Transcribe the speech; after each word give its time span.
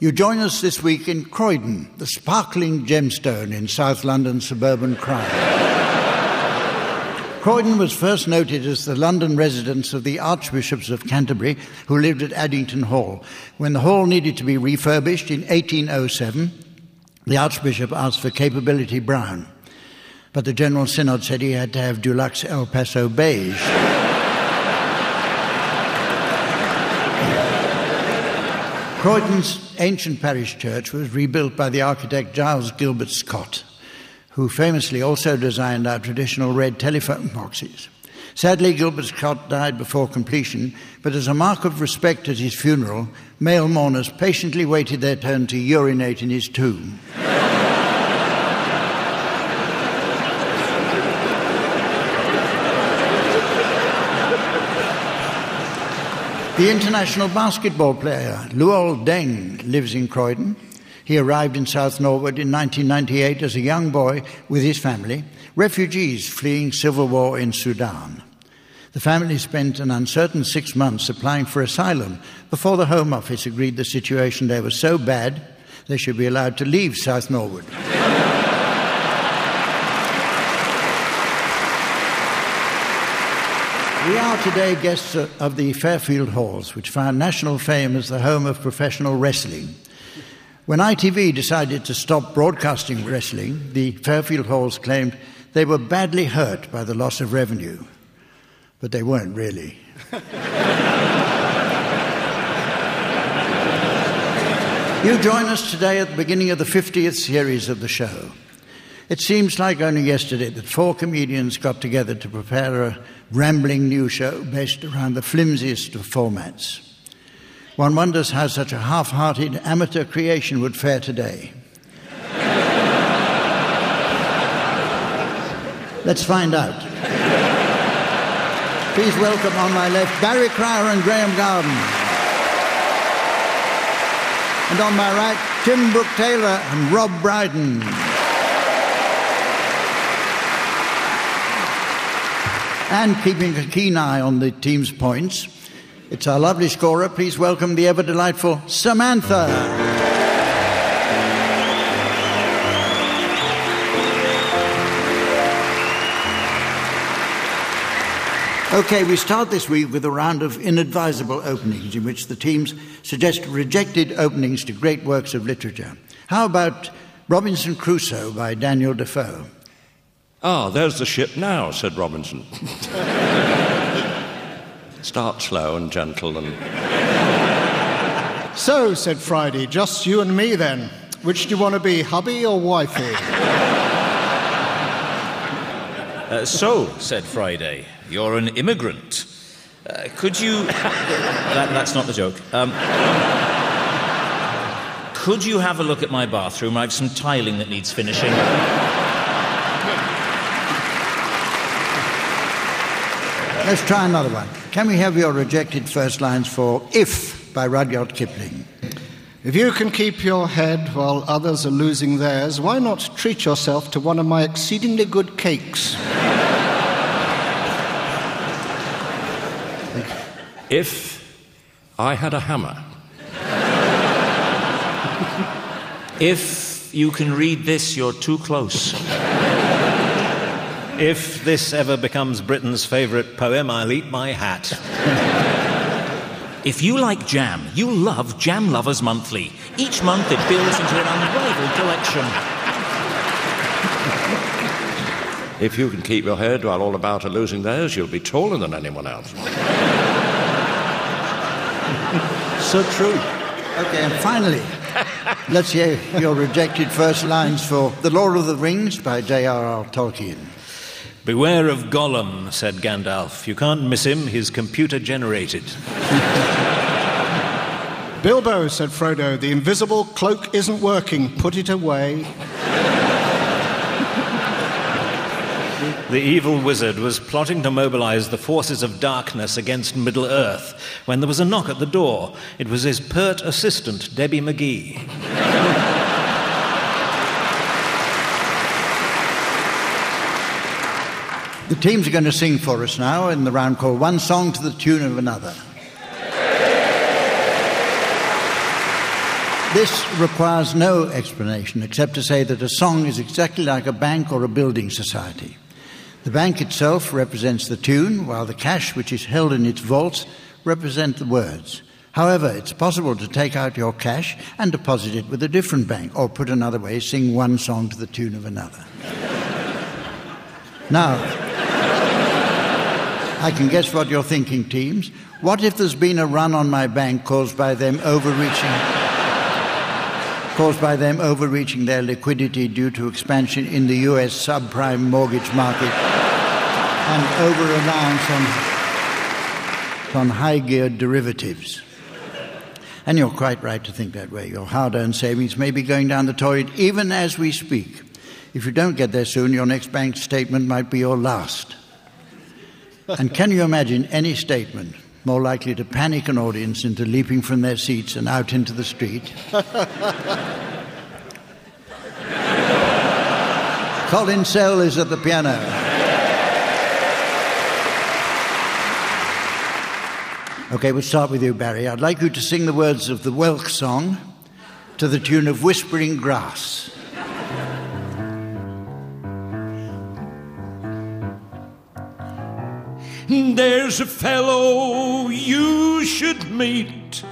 You 0.00 0.12
join 0.12 0.38
us 0.38 0.60
this 0.60 0.80
week 0.80 1.08
in 1.08 1.24
Croydon, 1.24 1.90
the 1.98 2.06
sparkling 2.06 2.86
gemstone 2.86 3.52
in 3.52 3.66
South 3.66 4.04
London 4.04 4.40
suburban 4.40 4.94
crime. 4.94 5.28
Croydon 7.40 7.78
was 7.78 7.92
first 7.92 8.28
noted 8.28 8.64
as 8.64 8.84
the 8.84 8.94
London 8.94 9.36
residence 9.36 9.92
of 9.94 10.04
the 10.04 10.20
Archbishops 10.20 10.90
of 10.90 11.08
Canterbury, 11.08 11.56
who 11.88 11.98
lived 11.98 12.22
at 12.22 12.32
Addington 12.32 12.84
Hall. 12.84 13.24
When 13.56 13.72
the 13.72 13.80
hall 13.80 14.06
needed 14.06 14.36
to 14.36 14.44
be 14.44 14.56
refurbished 14.56 15.32
in 15.32 15.40
1807, 15.40 16.52
the 17.26 17.36
Archbishop 17.36 17.90
asked 17.90 18.20
for 18.20 18.30
Capability 18.30 19.00
Brown. 19.00 19.48
But 20.32 20.44
the 20.44 20.52
General 20.52 20.86
Synod 20.86 21.24
said 21.24 21.42
he 21.42 21.52
had 21.52 21.72
to 21.72 21.80
have 21.80 22.02
Dulux 22.02 22.44
El 22.44 22.66
Paso 22.66 23.08
Beige. 23.08 23.77
Croydon's 29.08 29.74
ancient 29.78 30.20
parish 30.20 30.58
church 30.58 30.92
was 30.92 31.14
rebuilt 31.14 31.56
by 31.56 31.70
the 31.70 31.80
architect 31.80 32.34
Giles 32.34 32.72
Gilbert 32.72 33.08
Scott, 33.08 33.64
who 34.32 34.50
famously 34.50 35.00
also 35.00 35.34
designed 35.34 35.86
our 35.86 35.98
traditional 35.98 36.52
red 36.52 36.78
telephone 36.78 37.28
boxes. 37.34 37.88
Sadly, 38.34 38.74
Gilbert 38.74 39.06
Scott 39.06 39.48
died 39.48 39.78
before 39.78 40.08
completion, 40.08 40.74
but 41.02 41.14
as 41.14 41.26
a 41.26 41.32
mark 41.32 41.64
of 41.64 41.80
respect 41.80 42.28
at 42.28 42.36
his 42.36 42.54
funeral, 42.54 43.08
male 43.40 43.66
mourners 43.66 44.10
patiently 44.10 44.66
waited 44.66 45.00
their 45.00 45.16
turn 45.16 45.46
to 45.46 45.56
urinate 45.56 46.20
in 46.20 46.28
his 46.28 46.46
tomb. 46.46 46.98
The 56.58 56.72
international 56.72 57.28
basketball 57.28 57.94
player 57.94 58.34
Luol 58.50 59.06
Deng 59.06 59.62
lives 59.62 59.94
in 59.94 60.08
Croydon. 60.08 60.56
He 61.04 61.16
arrived 61.16 61.56
in 61.56 61.66
South 61.66 62.00
Norwood 62.00 62.36
in 62.36 62.50
1998 62.50 63.44
as 63.44 63.54
a 63.54 63.60
young 63.60 63.90
boy 63.90 64.24
with 64.48 64.64
his 64.64 64.76
family, 64.76 65.22
refugees 65.54 66.28
fleeing 66.28 66.72
civil 66.72 67.06
war 67.06 67.38
in 67.38 67.52
Sudan. 67.52 68.24
The 68.90 68.98
family 68.98 69.38
spent 69.38 69.78
an 69.78 69.92
uncertain 69.92 70.42
six 70.42 70.74
months 70.74 71.08
applying 71.08 71.44
for 71.44 71.62
asylum 71.62 72.18
before 72.50 72.76
the 72.76 72.86
Home 72.86 73.12
Office 73.12 73.46
agreed 73.46 73.76
the 73.76 73.84
situation 73.84 74.48
there 74.48 74.64
was 74.64 74.76
so 74.76 74.98
bad 74.98 75.40
they 75.86 75.96
should 75.96 76.16
be 76.16 76.26
allowed 76.26 76.58
to 76.58 76.64
leave 76.64 76.96
South 76.96 77.30
Norwood. 77.30 77.66
We 84.08 84.16
are 84.38 84.44
today 84.44 84.80
guests 84.82 85.14
of 85.14 85.56
the 85.56 85.72
Fairfield 85.72 86.28
Halls, 86.28 86.74
which 86.74 86.90
found 86.90 87.18
national 87.18 87.58
fame 87.58 87.96
as 87.96 88.08
the 88.08 88.20
home 88.20 88.46
of 88.46 88.60
professional 88.60 89.16
wrestling. 89.16 89.74
When 90.66 90.78
ITV 90.78 91.34
decided 91.34 91.84
to 91.86 91.94
stop 91.94 92.34
broadcasting 92.34 93.04
wrestling, 93.04 93.72
the 93.72 93.92
Fairfield 93.92 94.46
Halls 94.46 94.78
claimed 94.78 95.16
they 95.54 95.64
were 95.64 95.78
badly 95.78 96.26
hurt 96.26 96.70
by 96.70 96.84
the 96.84 96.94
loss 96.94 97.20
of 97.20 97.32
revenue. 97.32 97.82
But 98.80 98.92
they 98.92 99.02
weren't 99.02 99.34
really. 99.34 99.78
you 105.04 105.18
join 105.18 105.46
us 105.46 105.70
today 105.70 105.98
at 106.00 106.10
the 106.10 106.16
beginning 106.16 106.50
of 106.50 106.58
the 106.58 106.64
50th 106.64 107.14
series 107.14 107.68
of 107.68 107.80
the 107.80 107.88
show. 107.88 108.30
It 109.08 109.20
seems 109.20 109.58
like 109.58 109.80
only 109.80 110.02
yesterday 110.02 110.50
that 110.50 110.66
four 110.66 110.94
comedians 110.94 111.56
got 111.56 111.80
together 111.80 112.14
to 112.14 112.28
prepare 112.28 112.84
a 112.84 112.98
rambling 113.30 113.88
new 113.88 114.08
show 114.08 114.42
based 114.44 114.84
around 114.84 115.14
the 115.14 115.22
flimsiest 115.22 115.94
of 115.94 116.02
formats. 116.02 116.80
One 117.76 117.94
wonders 117.94 118.30
how 118.30 118.46
such 118.46 118.72
a 118.72 118.78
half 118.78 119.10
hearted 119.10 119.56
amateur 119.64 120.04
creation 120.04 120.60
would 120.60 120.76
fare 120.76 121.00
today. 121.00 121.52
Let's 126.04 126.24
find 126.24 126.54
out. 126.54 126.80
Please 128.94 129.14
welcome 129.18 129.56
on 129.58 129.72
my 129.74 129.88
left 129.90 130.20
Barry 130.20 130.48
Cryer 130.48 130.90
and 130.92 131.02
Graeme 131.02 131.36
Garden. 131.36 131.70
And 134.70 134.80
on 134.80 134.96
my 134.96 135.12
right, 135.14 135.38
Tim 135.64 135.92
Brooke 135.92 136.06
Taylor 136.16 136.46
and 136.46 136.92
Rob 136.92 137.10
Brydon. 137.22 138.07
And 142.90 143.16
keeping 143.22 143.54
a 143.56 143.64
keen 143.64 143.96
eye 143.96 144.20
on 144.20 144.38
the 144.38 144.50
team's 144.50 144.90
points. 144.90 145.46
It's 146.10 146.26
our 146.26 146.38
lovely 146.38 146.68
scorer. 146.68 147.08
Please 147.08 147.38
welcome 147.38 147.74
the 147.74 147.86
ever 147.86 148.02
delightful 148.02 148.62
Samantha. 148.66 149.46
Okay, 158.70 159.02
we 159.02 159.16
start 159.16 159.50
this 159.50 159.68
week 159.68 159.90
with 159.90 160.04
a 160.04 160.10
round 160.10 160.42
of 160.42 160.58
inadvisable 160.58 161.40
openings 161.44 161.96
in 161.96 162.04
which 162.04 162.26
the 162.26 162.36
teams 162.36 162.74
suggest 163.02 163.44
rejected 163.46 164.12
openings 164.12 164.62
to 164.64 164.72
great 164.72 165.04
works 165.04 165.34
of 165.34 165.46
literature. 165.46 165.96
How 166.26 166.44
about 166.44 166.90
Robinson 167.28 167.74
Crusoe 167.76 168.30
by 168.30 168.54
Daniel 168.54 168.94
Defoe? 168.94 169.46
Ah, 170.40 170.68
there's 170.68 171.00
the 171.00 171.06
ship 171.06 171.36
now, 171.36 171.72
said 171.72 171.96
Robinson. 171.96 172.44
Start 175.02 175.42
slow 175.42 175.76
and 175.76 175.90
gentle 175.90 176.38
and. 176.38 176.54
So, 178.56 178.94
said 178.94 179.18
Friday, 179.18 179.66
just 179.66 180.06
you 180.06 180.20
and 180.20 180.36
me 180.36 180.54
then. 180.54 180.90
Which 181.22 181.44
do 181.44 181.50
you 181.50 181.58
want 181.60 181.74
to 181.74 181.80
be, 181.80 182.02
hubby 182.02 182.46
or 182.46 182.60
wifey? 182.60 183.14
Uh, 186.30 186.44
so, 186.44 186.86
said 186.98 187.24
Friday, 187.24 187.84
you're 188.08 188.38
an 188.38 188.48
immigrant. 188.48 189.24
Uh, 189.88 190.04
could 190.16 190.38
you. 190.38 190.64
that, 190.66 191.70
that's 191.72 191.96
not 191.96 192.06
the 192.06 192.12
joke. 192.12 192.36
Um, 192.54 192.70
could 195.14 195.44
you 195.44 195.58
have 195.58 195.80
a 195.80 195.82
look 195.82 196.04
at 196.04 196.12
my 196.12 196.26
bathroom? 196.26 196.76
I've 196.76 196.92
some 196.92 197.08
tiling 197.08 197.58
that 197.58 197.68
needs 197.68 197.90
finishing. 197.90 198.30
Let's 203.68 203.84
try 203.84 204.06
another 204.06 204.30
one. 204.30 204.48
Can 204.70 204.86
we 204.86 204.96
have 204.96 205.14
your 205.18 205.30
rejected 205.30 205.90
first 205.90 206.22
lines 206.22 206.48
for 206.48 206.80
If 206.94 207.52
by 207.52 207.66
Rudyard 207.66 208.14
Kipling? 208.14 208.64
If 209.44 209.54
you 209.54 209.72
can 209.72 209.90
keep 209.90 210.24
your 210.24 210.48
head 210.48 210.94
while 210.94 211.22
others 211.28 211.66
are 211.66 211.70
losing 211.70 212.16
theirs, 212.16 212.62
why 212.62 212.78
not 212.78 213.10
treat 213.14 213.44
yourself 213.44 213.90
to 213.90 214.00
one 214.00 214.18
of 214.18 214.24
my 214.24 214.42
exceedingly 214.42 215.04
good 215.04 215.36
cakes? 215.36 215.96
If 220.70 221.22
I 221.98 222.14
had 222.14 222.32
a 222.32 222.40
hammer. 222.40 222.82
if 226.22 226.88
you 226.94 227.10
can 227.10 227.34
read 227.34 227.64
this, 227.64 227.98
you're 227.98 228.14
too 228.14 228.38
close. 228.38 228.94
If 230.98 231.44
this 231.44 231.72
ever 231.72 231.96
becomes 231.96 232.40
Britain's 232.40 232.84
favourite 232.84 233.36
poem, 233.36 233.70
I'll 233.70 233.92
eat 233.92 234.06
my 234.06 234.32
hat. 234.32 234.72
If 236.64 236.82
you 236.82 236.98
like 236.98 237.24
jam, 237.24 237.64
you 237.72 237.88
love 237.88 238.36
Jam 238.36 238.72
Lovers 238.72 239.00
Monthly. 239.00 239.52
Each 239.76 240.02
month 240.02 240.26
it 240.32 240.48
builds 240.48 240.80
into 240.80 240.96
an 240.96 241.06
unrivaled 241.06 241.74
collection. 241.76 242.24
If 245.64 245.78
you 245.78 245.88
can 245.88 246.02
keep 246.02 246.24
your 246.24 246.36
head 246.36 246.64
while 246.64 246.82
all 246.82 246.96
about 246.96 247.24
are 247.24 247.28
losing 247.28 247.62
theirs, 247.62 247.94
you'll 247.94 248.08
be 248.08 248.18
taller 248.18 248.58
than 248.58 248.74
anyone 248.74 249.06
else. 249.06 249.30
so 252.60 252.82
true. 252.94 253.14
Okay, 253.86 254.02
and 254.02 254.12
finally, 254.14 254.62
let's 255.48 255.70
hear 255.70 255.96
your 256.18 256.34
rejected 256.34 256.90
first 256.90 257.24
lines 257.24 257.64
for 257.64 257.90
The 258.02 258.10
Lord 258.10 258.36
of 258.36 258.46
the 258.46 258.56
Rings 258.56 258.98
by 258.98 259.20
J.R.R. 259.20 259.84
Tolkien. 259.86 260.57
Beware 261.28 261.68
of 261.68 261.90
Gollum, 261.90 262.50
said 262.50 262.76
Gandalf. 262.76 263.46
You 263.46 263.54
can't 263.54 263.82
miss 263.82 264.06
him, 264.06 264.28
he's 264.28 264.48
computer 264.48 264.98
generated. 264.98 265.62
Bilbo, 268.22 268.68
said 268.68 268.88
Frodo, 268.88 269.38
the 269.38 269.52
invisible 269.52 270.04
cloak 270.04 270.54
isn't 270.54 270.80
working. 270.80 271.36
Put 271.36 271.58
it 271.58 271.68
away. 271.68 272.22
The 276.08 276.18
evil 276.18 276.58
wizard 276.62 276.98
was 276.98 277.20
plotting 277.20 277.62
to 277.64 277.70
mobilize 277.70 278.30
the 278.30 278.38
forces 278.38 278.82
of 278.82 278.98
darkness 278.98 279.58
against 279.58 279.94
Middle 279.94 280.24
Earth 280.24 280.82
when 281.04 281.20
there 281.20 281.28
was 281.28 281.40
a 281.40 281.44
knock 281.44 281.68
at 281.68 281.78
the 281.78 281.84
door. 281.84 282.34
It 282.58 282.70
was 282.70 282.84
his 282.84 283.00
pert 283.00 283.42
assistant, 283.42 284.14
Debbie 284.14 284.40
McGee. 284.40 285.47
Teams 291.80 292.08
are 292.08 292.10
going 292.10 292.24
to 292.24 292.32
sing 292.32 292.58
for 292.58 292.82
us 292.82 292.98
now 292.98 293.28
in 293.28 293.44
the 293.44 293.52
round 293.52 293.78
called 293.78 294.00
One 294.00 294.18
Song 294.18 294.52
to 294.52 294.62
the 294.62 294.72
Tune 294.72 295.02
of 295.02 295.16
Another. 295.16 295.54
This 299.74 300.18
requires 300.18 300.74
no 300.74 301.04
explanation 301.04 301.82
except 301.82 302.14
to 302.14 302.22
say 302.22 302.42
that 302.42 302.62
a 302.62 302.68
song 302.68 303.06
is 303.06 303.18
exactly 303.18 303.64
like 303.64 303.86
a 303.86 303.92
bank 303.92 304.32
or 304.32 304.42
a 304.42 304.48
building 304.48 304.90
society. 304.90 305.56
The 306.24 306.30
bank 306.30 306.60
itself 306.60 307.12
represents 307.12 307.68
the 307.68 307.76
tune, 307.76 308.26
while 308.26 308.44
the 308.44 308.54
cash 308.54 308.96
which 308.96 309.12
is 309.12 309.26
held 309.26 309.52
in 309.52 309.64
its 309.64 309.80
vaults 309.80 310.26
represent 310.64 311.18
the 311.18 311.26
words. 311.26 311.82
However, 312.12 312.48
it's 312.48 312.72
possible 312.72 313.14
to 313.14 313.28
take 313.28 313.54
out 313.54 313.76
your 313.76 313.92
cash 313.92 314.36
and 314.58 314.72
deposit 314.72 315.14
it 315.14 315.28
with 315.28 315.42
a 315.42 315.48
different 315.48 315.86
bank, 315.86 316.18
or 316.18 316.28
put 316.28 316.50
another 316.50 316.78
way, 316.78 316.98
sing 316.98 317.34
one 317.34 317.58
song 317.58 317.88
to 317.90 317.96
the 317.96 318.06
tune 318.06 318.34
of 318.34 318.46
another. 318.46 318.84
now, 320.90 321.47
I 323.40 323.50
can 323.50 323.68
guess 323.68 323.94
what 323.94 324.08
you're 324.08 324.22
thinking, 324.22 324.68
teams. 324.68 325.10
What 325.40 325.62
if 325.62 325.76
there's 325.76 325.94
been 325.94 326.18
a 326.18 326.26
run 326.26 326.54
on 326.54 326.68
my 326.68 326.86
bank 326.86 327.24
caused 327.24 327.56
by 327.56 327.74
them 327.74 328.00
overreaching? 328.04 328.98
caused 330.58 330.80
by 330.80 330.96
them 330.96 331.20
overreaching 331.20 331.84
their 331.84 332.02
liquidity 332.02 332.66
due 332.66 332.90
to 332.90 333.06
expansion 333.06 333.64
in 333.64 333.86
the 333.86 333.98
US 333.98 334.32
subprime 334.34 335.02
mortgage 335.02 335.54
market 335.54 335.88
and 335.88 337.42
over 337.44 337.62
reliance 337.62 338.30
on, 340.14 340.20
on 340.20 340.28
high 340.30 340.58
geared 340.58 340.98
derivatives. 340.98 341.80
And 343.06 343.16
you're 343.16 343.30
quite 343.30 343.62
right 343.62 343.84
to 343.84 343.92
think 343.92 344.14
that 344.14 344.32
way. 344.32 344.48
Your 344.48 344.66
hard 344.66 344.96
earned 344.96 345.14
savings 345.14 345.56
may 345.56 345.70
be 345.70 345.84
going 345.84 346.08
down 346.08 346.26
the 346.26 346.32
toilet 346.32 346.76
even 346.76 347.12
as 347.12 347.38
we 347.38 347.52
speak. 347.52 348.02
If 348.52 348.66
you 348.66 348.72
don't 348.72 348.96
get 348.96 349.12
there 349.12 349.24
soon, 349.24 349.52
your 349.52 349.64
next 349.64 349.92
bank 349.92 350.16
statement 350.16 350.66
might 350.66 350.90
be 350.90 350.98
your 350.98 351.16
last. 351.16 351.76
And 353.16 353.32
can 353.32 353.50
you 353.50 353.62
imagine 353.62 354.04
any 354.06 354.34
statement 354.34 354.94
more 355.24 355.40
likely 355.40 355.74
to 355.74 355.84
panic 355.84 356.28
an 356.28 356.36
audience 356.36 356.84
into 356.84 357.06
leaping 357.06 357.40
from 357.40 357.62
their 357.62 357.78
seats 357.78 358.16
and 358.16 358.28
out 358.28 358.52
into 358.52 358.74
the 358.74 358.84
street? 358.84 359.32
Colin 364.10 364.44
Sell 364.44 364.80
is 364.82 364.98
at 364.98 365.08
the 365.08 365.16
piano. 365.16 365.58
Okay, 370.70 370.92
we'll 370.92 371.00
start 371.00 371.30
with 371.30 371.42
you, 371.42 371.54
Barry. 371.54 371.88
I'd 371.88 372.00
like 372.00 372.20
you 372.20 372.28
to 372.28 372.40
sing 372.42 372.66
the 372.66 372.74
words 372.74 373.08
of 373.08 373.22
the 373.22 373.32
Whelk 373.32 373.70
song 373.70 374.18
to 374.98 375.08
the 375.08 375.18
tune 375.18 375.48
of 375.48 375.62
Whispering 375.62 376.18
Grass. 376.18 376.90
There's 383.28 384.00
a 384.00 384.06
fellow 384.06 385.28
you 385.28 386.02
should 386.06 386.50
meet 386.50 387.22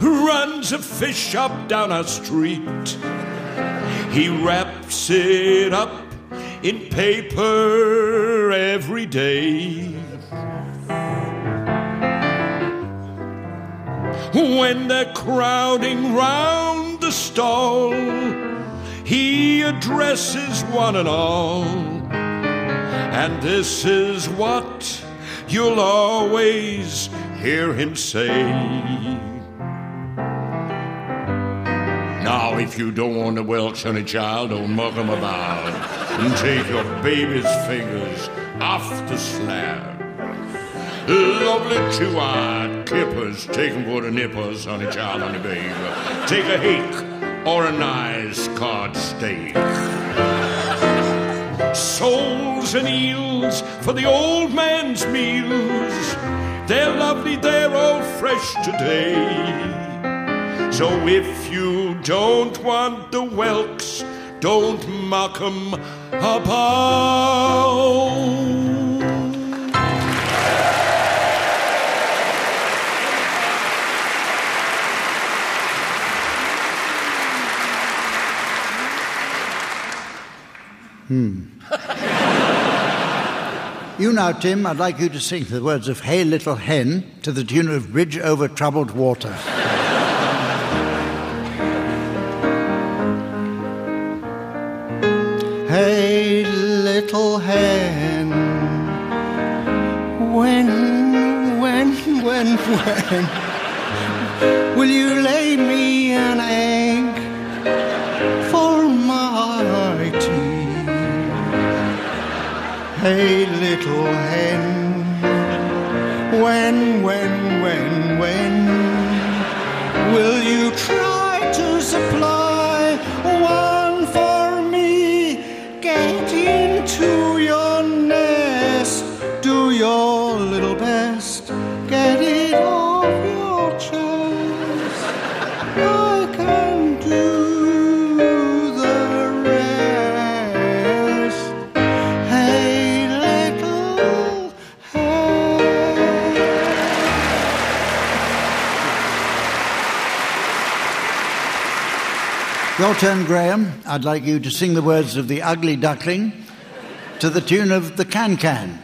who 0.00 0.26
runs 0.26 0.72
a 0.72 0.78
fish 0.78 1.16
shop 1.16 1.66
down 1.66 1.90
our 1.90 2.04
street. 2.04 2.98
He 4.10 4.28
wraps 4.28 5.08
it 5.08 5.72
up 5.72 6.04
in 6.62 6.90
paper 6.90 8.52
every 8.52 9.06
day. 9.06 9.94
When 14.34 14.88
they're 14.88 15.14
crowding 15.14 16.14
round 16.14 17.00
the 17.00 17.12
stall, 17.12 17.92
he 19.04 19.62
addresses 19.62 20.62
one 20.64 20.96
and 20.96 21.08
all. 21.08 21.91
And 23.12 23.42
this 23.42 23.84
is 23.84 24.26
what 24.30 25.04
you'll 25.46 25.80
always 25.80 27.10
hear 27.42 27.74
him 27.74 27.94
say. 27.94 28.28
Now, 32.24 32.56
if 32.56 32.78
you 32.78 32.90
don't 32.90 33.16
want 33.16 33.36
to 33.36 33.42
Welsh 33.42 33.84
on 33.84 33.98
a 33.98 34.02
child, 34.02 34.48
don't 34.48 34.74
muck 34.74 34.96
'em 34.96 35.10
about. 35.10 35.74
And 36.20 36.34
take 36.38 36.66
your 36.68 36.84
baby's 37.02 37.44
fingers 37.66 38.30
off 38.62 38.88
the 39.08 39.18
slab. 39.18 40.00
Lovely 41.06 41.76
two-eyed 41.92 42.86
clippers, 42.86 43.46
take 43.52 43.72
'em 43.72 43.84
for 43.84 44.00
the 44.00 44.10
nippers, 44.10 44.64
honey 44.64 44.90
child, 44.90 45.20
honey 45.20 45.38
babe. 45.38 45.70
Take 46.26 46.46
a 46.46 46.56
hake 46.56 46.96
or 47.44 47.66
a 47.66 47.72
nice 47.72 48.48
cod 48.56 48.96
steak 48.96 49.54
soles 51.74 52.51
and 52.74 52.88
eels 52.88 53.60
for 53.82 53.92
the 53.92 54.04
old 54.04 54.54
man's 54.54 55.04
meals. 55.06 56.14
They're 56.68 56.94
lovely, 56.94 57.36
they're 57.36 57.74
all 57.74 58.02
fresh 58.18 58.54
today. 58.64 59.12
So 60.72 60.88
if 61.06 61.52
you 61.52 61.94
don't 62.02 62.56
want 62.62 63.12
the 63.12 63.22
whelks, 63.22 64.04
don't 64.40 64.82
mock 64.88 65.40
'em 65.40 65.74
about. 66.12 66.62
Hmm. 81.08 82.18
You 83.98 84.10
now, 84.12 84.32
Tim, 84.32 84.64
I'd 84.64 84.78
like 84.78 84.98
you 84.98 85.10
to 85.10 85.20
sing 85.20 85.44
the 85.44 85.62
words 85.62 85.86
of 85.86 86.00
Hey 86.00 86.24
Little 86.24 86.54
Hen 86.54 87.10
to 87.22 87.30
the 87.30 87.44
tune 87.44 87.68
of 87.68 87.92
Bridge 87.92 88.16
Over 88.16 88.48
Troubled 88.48 88.92
Water. 88.92 89.36
Hey, 95.72 96.44
little 96.44 97.38
hen, 97.38 98.28
when, 100.34 100.68
when, 101.60 102.22
when, 102.22 102.56
when 102.58 103.26
will 104.76 104.90
you 104.90 105.22
lay 105.22 105.56
me 105.56 106.12
an 106.12 106.40
egg 106.40 107.91
Hey, 113.02 113.46
little 113.46 114.04
hen, 114.04 114.62
when, 116.40 117.02
when, 117.02 117.60
when, 117.60 118.18
when 118.20 118.54
will 120.14 120.40
you 120.40 120.70
Your 152.78 152.94
turn, 152.94 153.26
Graeme. 153.26 153.70
I'd 153.84 154.02
like 154.02 154.24
you 154.24 154.40
to 154.40 154.50
sing 154.50 154.72
the 154.72 154.80
words 154.80 155.18
of 155.18 155.28
The 155.28 155.42
Ugly 155.42 155.76
Duckling 155.76 156.32
to 157.18 157.28
the 157.28 157.42
tune 157.42 157.70
of 157.70 157.98
The 157.98 158.04
Can 158.06 158.38
Can. 158.38 158.82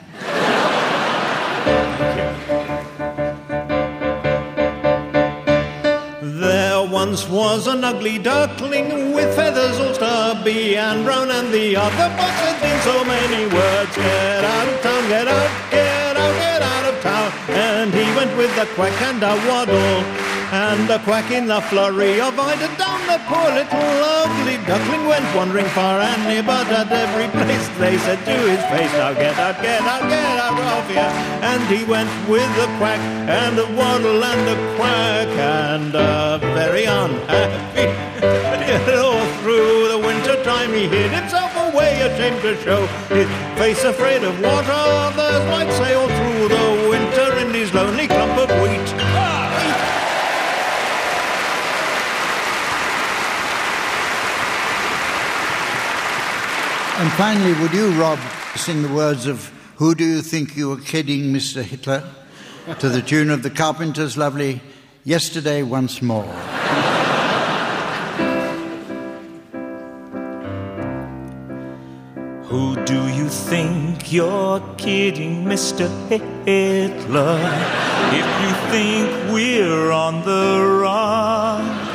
There 6.21 6.87
once 6.87 7.26
was 7.30 7.66
an 7.66 7.83
ugly 7.83 8.18
duckling 8.18 9.14
with 9.14 9.35
feathers 9.35 9.80
all 9.80 9.95
stubby 9.95 10.76
and 10.76 11.02
brown, 11.07 11.30
and 11.30 11.50
the 11.50 11.75
other 11.76 12.14
box 12.14 12.35
had 12.45 12.61
been 12.61 12.80
so 12.83 13.02
many 13.04 13.47
words. 13.47 13.97
Get 13.97 14.45
out 14.45 14.68
of 14.68 14.83
town, 14.83 15.09
get 15.09 15.28
out, 15.28 15.71
get 15.71 16.16
out, 16.16 16.35
get 16.35 16.62
out 16.62 16.95
of 16.95 17.02
town. 17.02 17.33
And 17.49 17.95
he 17.95 18.04
went 18.14 18.37
with 18.37 18.54
a 18.59 18.66
quack 18.75 19.00
and 19.00 19.23
a 19.23 19.35
waddle. 19.49 20.27
And 20.52 20.88
a 20.88 20.99
quack 21.00 21.31
in 21.31 21.47
the 21.47 21.61
flurry 21.62 22.21
of 22.21 22.38
eider 22.38 22.73
down 22.76 23.00
the 23.07 23.21
poor 23.28 23.49
little 23.52 24.05
ugly 24.25 24.57
duckling 24.67 25.07
went 25.07 25.25
wandering 25.37 25.67
far 25.76 26.00
and 26.00 26.23
near, 26.25 26.43
but 26.43 26.67
at 26.69 26.90
every 26.90 27.28
place 27.28 27.69
they 27.78 27.99
said 27.99 28.19
to 28.25 28.37
his 28.49 28.62
face, 28.73 28.93
Now 28.93 29.12
get 29.12 29.37
out, 29.38 29.61
get 29.61 29.83
out, 29.83 30.09
get 30.09 30.38
out 30.40 30.59
of 30.59 30.88
here. 30.88 31.12
And 31.45 31.62
he 31.69 31.85
went 31.85 32.11
with 32.28 32.49
a 32.64 32.69
quack 32.78 33.00
and 33.28 33.59
a 33.59 33.67
waddle 33.76 34.25
and 34.25 34.49
a 34.49 34.76
quack 34.76 35.28
and 35.28 35.95
a 35.95 36.38
very 36.55 36.85
unhappy. 36.85 37.88
All 38.88 39.25
through 39.40 39.88
the 39.88 39.99
winter 39.99 40.43
time 40.45 40.73
he 40.73 40.88
hid 40.88 41.11
himself 41.11 41.52
away, 41.57 42.00
ashamed 42.00 42.40
to 42.43 42.57
show 42.62 42.87
his 43.09 43.28
face, 43.59 43.85
afraid 43.85 44.23
of 44.23 44.38
what 44.40 44.64
others 44.69 45.45
might 45.50 45.71
say, 45.73 45.95
all 45.95 46.09
through 46.09 46.49
the 46.49 46.88
winter 46.90 47.38
in 47.38 47.55
his 47.55 47.73
lonely 47.73 48.07
clump 48.07 48.38
finally, 57.18 57.52
would 57.60 57.72
you, 57.72 57.90
Rob, 58.00 58.20
sing 58.54 58.80
the 58.80 58.94
words 58.94 59.26
of 59.26 59.48
Who 59.75 59.92
Do 59.96 60.04
You 60.04 60.22
Think 60.22 60.56
You 60.56 60.70
Are 60.70 60.80
Kidding, 60.80 61.32
Mr. 61.34 61.64
Hitler? 61.64 62.04
to 62.78 62.88
the 62.88 63.02
tune 63.02 63.30
of 63.30 63.42
the 63.42 63.50
Carpenters' 63.50 64.16
lovely 64.16 64.60
Yesterday 65.02 65.64
Once 65.64 66.00
More. 66.00 66.22
Who 72.44 72.76
do 72.84 73.08
you 73.08 73.28
think 73.28 74.12
you're 74.12 74.60
kidding, 74.76 75.44
Mr. 75.44 75.88
Hitler? 76.08 77.40
If 78.12 78.26
you 78.42 78.52
think 78.70 79.32
we're 79.32 79.90
on 79.90 80.22
the 80.25 80.60
run, 80.82 81.88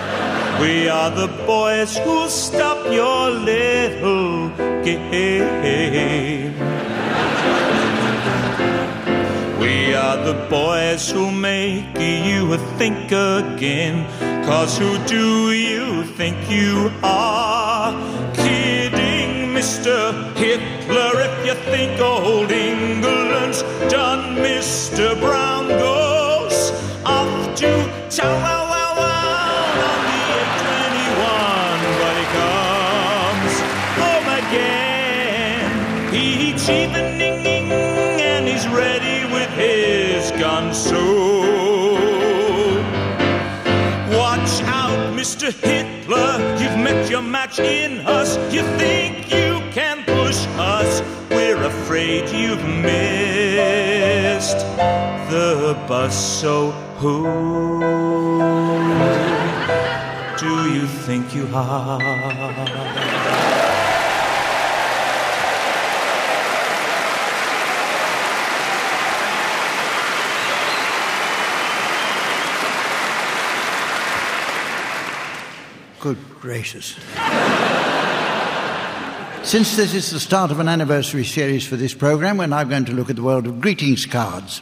we 0.64 0.88
are 0.88 1.12
the 1.12 1.28
boys 1.46 1.98
who'll 1.98 2.30
stop 2.30 2.80
your 2.86 3.30
little 3.30 4.48
game. 4.86 6.54
We 9.60 9.94
are 9.94 10.18
the 10.30 10.38
boys 10.50 11.12
who 11.12 11.32
make 11.32 12.00
you 12.00 12.56
think 12.80 13.12
again. 13.12 13.96
Cause 14.46 14.78
who 14.78 14.92
do 15.06 15.52
you 15.52 16.06
think 16.18 16.38
you 16.50 16.90
are? 17.04 17.92
Kidding, 18.34 19.32
Mr. 19.58 19.98
Hitler, 20.38 21.14
if 21.28 21.36
you 21.48 21.56
think 21.74 22.00
old 22.00 22.52
England's 22.52 23.64
done, 23.92 24.38
Mr. 24.38 25.20
Brown 25.20 25.68
goes 25.68 26.72
off 27.06 27.56
to 27.58 27.72
town. 28.10 28.63
You've 46.94 47.10
your 47.10 47.24
match 47.24 47.58
in 47.60 48.02
us. 48.02 48.38
You 48.54 48.62
think 48.78 49.32
you 49.32 49.62
can 49.72 50.04
push 50.04 50.46
us. 50.58 51.02
We're 51.30 51.64
afraid 51.64 52.30
you've 52.30 52.64
missed 52.64 54.58
the 55.32 55.76
bus. 55.88 56.16
So 56.42 56.72
who 57.02 57.24
do 60.38 60.70
you 60.72 60.86
think 60.86 61.34
you 61.34 61.48
are? 61.54 63.13
Good 76.04 76.18
gracious. 76.42 76.98
Since 79.50 79.78
this 79.78 79.94
is 79.94 80.12
the 80.12 80.20
start 80.20 80.52
of 80.52 80.60
an 80.60 80.68
anniversary 80.68 81.24
series 81.24 81.66
for 81.66 81.78
this 81.78 81.94
program, 81.94 82.36
we're 82.36 82.48
now 82.48 82.66
going 82.66 82.84
to 82.84 82.92
look 82.92 83.10
at 83.10 83.16
the 83.16 83.24
world 83.24 83.48
of 83.48 83.62
greetings 83.62 84.06
cards. 84.06 84.62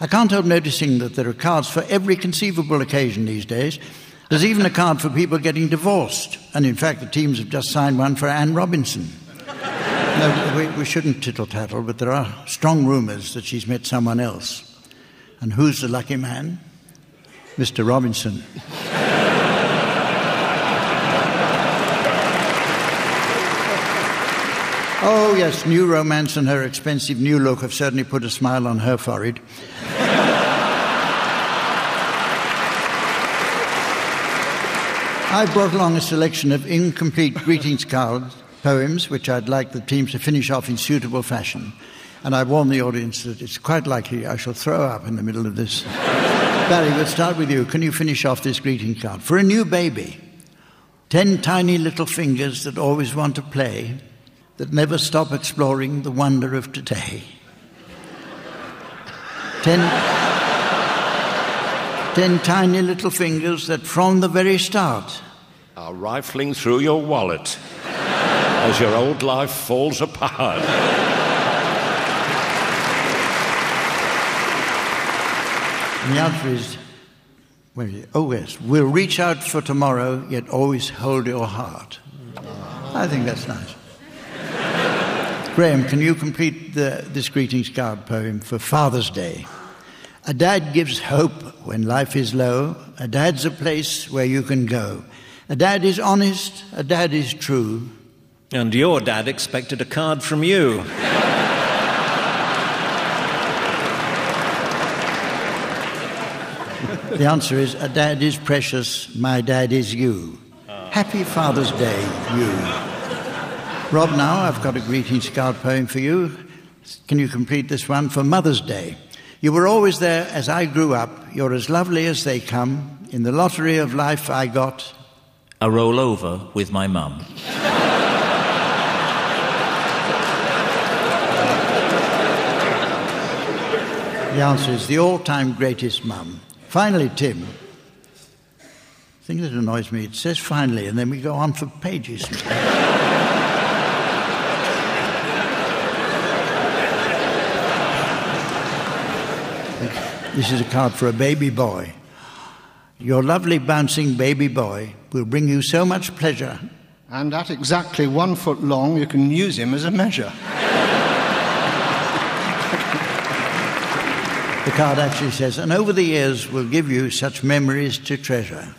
I 0.00 0.06
can't 0.06 0.30
help 0.30 0.46
noticing 0.46 1.00
that 1.00 1.16
there 1.16 1.28
are 1.28 1.32
cards 1.32 1.68
for 1.68 1.82
every 1.88 2.14
conceivable 2.14 2.80
occasion 2.80 3.24
these 3.24 3.44
days. 3.44 3.80
There's 4.28 4.44
even 4.44 4.64
a 4.66 4.70
card 4.70 5.00
for 5.00 5.10
people 5.10 5.38
getting 5.38 5.66
divorced. 5.66 6.38
And 6.54 6.64
in 6.64 6.76
fact, 6.76 7.00
the 7.00 7.06
teams 7.06 7.40
have 7.40 7.48
just 7.48 7.72
signed 7.72 7.98
one 7.98 8.14
for 8.14 8.28
Anne 8.28 8.54
Robinson. 8.54 9.08
No, 9.48 10.54
we, 10.56 10.68
we 10.78 10.84
shouldn't 10.84 11.24
tittle 11.24 11.46
tattle, 11.46 11.82
but 11.82 11.98
there 11.98 12.12
are 12.12 12.32
strong 12.46 12.86
rumours 12.86 13.34
that 13.34 13.44
she's 13.44 13.66
met 13.66 13.84
someone 13.84 14.20
else. 14.20 14.80
And 15.40 15.54
who's 15.54 15.80
the 15.80 15.88
lucky 15.88 16.14
man? 16.14 16.60
Mr. 17.56 17.84
Robinson. 17.84 18.44
Oh, 25.10 25.34
yes, 25.36 25.64
new 25.64 25.86
romance 25.86 26.36
and 26.36 26.46
her 26.48 26.62
expensive 26.62 27.18
new 27.18 27.38
look 27.38 27.62
have 27.62 27.72
certainly 27.72 28.04
put 28.04 28.24
a 28.24 28.28
smile 28.28 28.66
on 28.66 28.80
her 28.80 28.98
forehead. 28.98 29.40
I 35.30 35.50
brought 35.54 35.72
along 35.72 35.96
a 35.96 36.02
selection 36.02 36.52
of 36.52 36.70
incomplete 36.70 37.32
greetings 37.36 37.86
cards, 37.86 38.36
poems, 38.62 39.08
which 39.08 39.30
I'd 39.30 39.48
like 39.48 39.72
the 39.72 39.80
teams 39.80 40.12
to 40.12 40.18
finish 40.18 40.50
off 40.50 40.68
in 40.68 40.76
suitable 40.76 41.22
fashion. 41.22 41.72
And 42.22 42.36
I 42.36 42.42
warn 42.42 42.68
the 42.68 42.82
audience 42.82 43.22
that 43.22 43.40
it's 43.40 43.56
quite 43.56 43.86
likely 43.86 44.26
I 44.26 44.36
shall 44.36 44.52
throw 44.52 44.82
up 44.82 45.06
in 45.06 45.16
the 45.16 45.22
middle 45.22 45.46
of 45.46 45.56
this. 45.56 45.84
Barry, 46.68 46.90
we'll 46.90 47.06
start 47.06 47.38
with 47.38 47.50
you. 47.50 47.64
Can 47.64 47.80
you 47.80 47.92
finish 47.92 48.26
off 48.26 48.42
this 48.42 48.60
greeting 48.60 48.94
card? 48.94 49.22
For 49.22 49.38
a 49.38 49.42
new 49.42 49.64
baby, 49.64 50.20
ten 51.08 51.40
tiny 51.40 51.78
little 51.78 52.04
fingers 52.04 52.64
that 52.64 52.76
always 52.76 53.14
want 53.14 53.36
to 53.36 53.42
play 53.42 54.02
that 54.58 54.72
never 54.72 54.98
stop 54.98 55.32
exploring 55.32 56.02
the 56.02 56.10
wonder 56.10 56.54
of 56.54 56.72
today. 56.72 57.22
Ten, 59.62 59.78
ten 62.14 62.38
tiny 62.40 62.82
little 62.82 63.10
fingers 63.10 63.68
that 63.68 63.82
from 63.82 64.20
the 64.20 64.28
very 64.28 64.58
start 64.58 65.22
are 65.76 65.94
rifling 65.94 66.54
through 66.54 66.80
your 66.80 67.00
wallet 67.00 67.56
as 67.84 68.80
your 68.80 68.94
old 68.94 69.22
life 69.22 69.50
falls 69.50 70.00
apart. 70.00 70.60
And 76.02 76.16
the 76.16 76.20
answer 76.20 76.48
is, 76.48 76.76
it? 77.76 78.08
oh 78.12 78.32
yes, 78.32 78.60
we'll 78.60 78.86
reach 78.86 79.20
out 79.20 79.44
for 79.44 79.62
tomorrow, 79.62 80.26
yet 80.28 80.48
always 80.48 80.88
hold 80.88 81.28
your 81.28 81.46
heart. 81.46 82.00
I 82.94 83.06
think 83.06 83.24
that's 83.24 83.46
nice. 83.46 83.77
Graeme, 85.58 85.82
can 85.82 86.00
you 86.00 86.14
complete 86.14 86.74
the, 86.74 87.04
this 87.08 87.28
greetings 87.28 87.68
card 87.68 88.06
poem 88.06 88.38
for 88.38 88.60
Father's 88.60 89.10
Day? 89.10 89.44
A 90.24 90.32
dad 90.32 90.72
gives 90.72 91.00
hope 91.00 91.32
when 91.66 91.82
life 91.82 92.14
is 92.14 92.32
low. 92.32 92.76
A 93.00 93.08
dad's 93.08 93.44
a 93.44 93.50
place 93.50 94.08
where 94.08 94.24
you 94.24 94.42
can 94.42 94.66
go. 94.66 95.02
A 95.48 95.56
dad 95.56 95.84
is 95.84 95.98
honest. 95.98 96.62
A 96.76 96.84
dad 96.84 97.12
is 97.12 97.34
true. 97.34 97.88
And 98.52 98.72
your 98.72 99.00
dad 99.00 99.26
expected 99.26 99.80
a 99.80 99.84
card 99.84 100.22
from 100.22 100.44
you. 100.44 100.84
The 107.16 107.26
answer 107.28 107.56
is 107.58 107.74
a 107.74 107.88
dad 107.88 108.22
is 108.22 108.36
precious. 108.36 109.12
My 109.16 109.40
dad 109.40 109.72
is 109.72 109.92
you. 109.92 110.38
Ah. 110.68 110.88
Happy 110.92 111.24
Father's 111.24 111.72
Day, 111.72 112.00
you. 112.36 112.97
Rob, 113.90 114.10
now 114.10 114.42
I've 114.42 114.62
got 114.62 114.76
a 114.76 114.80
greeting 114.80 115.18
card 115.32 115.56
poem 115.56 115.86
for 115.86 115.98
you. 115.98 116.36
Can 117.06 117.18
you 117.18 117.26
complete 117.26 117.70
this 117.70 117.88
one 117.88 118.10
for 118.10 118.22
Mother's 118.22 118.60
Day? 118.60 118.98
You 119.40 119.50
were 119.50 119.66
always 119.66 119.98
there 119.98 120.26
as 120.30 120.46
I 120.50 120.66
grew 120.66 120.92
up. 120.92 121.10
You're 121.34 121.54
as 121.54 121.70
lovely 121.70 122.04
as 122.06 122.22
they 122.22 122.38
come. 122.38 122.98
In 123.12 123.22
the 123.22 123.32
lottery 123.32 123.78
of 123.78 123.94
life, 123.94 124.28
I 124.28 124.46
got 124.46 124.92
A 125.62 125.68
rollover 125.68 126.52
with 126.54 126.70
my 126.70 126.86
mum. 126.86 127.24
the 134.34 134.42
answer 134.42 134.72
is 134.72 134.86
the 134.86 134.98
all-time 134.98 135.54
greatest 135.54 136.04
mum. 136.04 136.40
Finally, 136.68 137.10
Tim. 137.16 137.40
The 138.58 138.66
thing 139.24 139.40
that 139.40 139.52
annoys 139.52 139.90
me, 139.90 140.04
it 140.04 140.14
says 140.14 140.36
finally, 140.36 140.86
and 140.86 140.98
then 140.98 141.08
we 141.08 141.22
go 141.22 141.32
on 141.32 141.54
for 141.54 141.64
pages. 141.80 142.26
This 150.34 150.52
is 150.52 150.60
a 150.60 150.64
card 150.64 150.92
for 150.92 151.08
a 151.08 151.12
baby 151.12 151.50
boy. 151.50 151.92
Your 152.98 153.22
lovely 153.22 153.58
bouncing 153.58 154.14
baby 154.14 154.48
boy 154.48 154.94
will 155.12 155.24
bring 155.24 155.48
you 155.48 155.62
so 155.62 155.84
much 155.84 156.14
pleasure. 156.16 156.58
And 157.10 157.32
at 157.32 157.50
exactly 157.50 158.06
one 158.06 158.34
foot 158.34 158.62
long, 158.62 158.96
you 158.96 159.06
can 159.06 159.30
use 159.30 159.58
him 159.58 159.72
as 159.72 159.84
a 159.84 159.90
measure. 159.90 160.32
The 164.64 164.74
card 164.74 164.98
actually 164.98 165.30
says, 165.30 165.56
and 165.56 165.72
over 165.72 165.94
the 165.94 166.02
years 166.02 166.50
will 166.52 166.68
give 166.68 166.90
you 166.90 167.08
such 167.08 167.42
memories 167.42 167.96
to 168.00 168.18
treasure. 168.18 168.74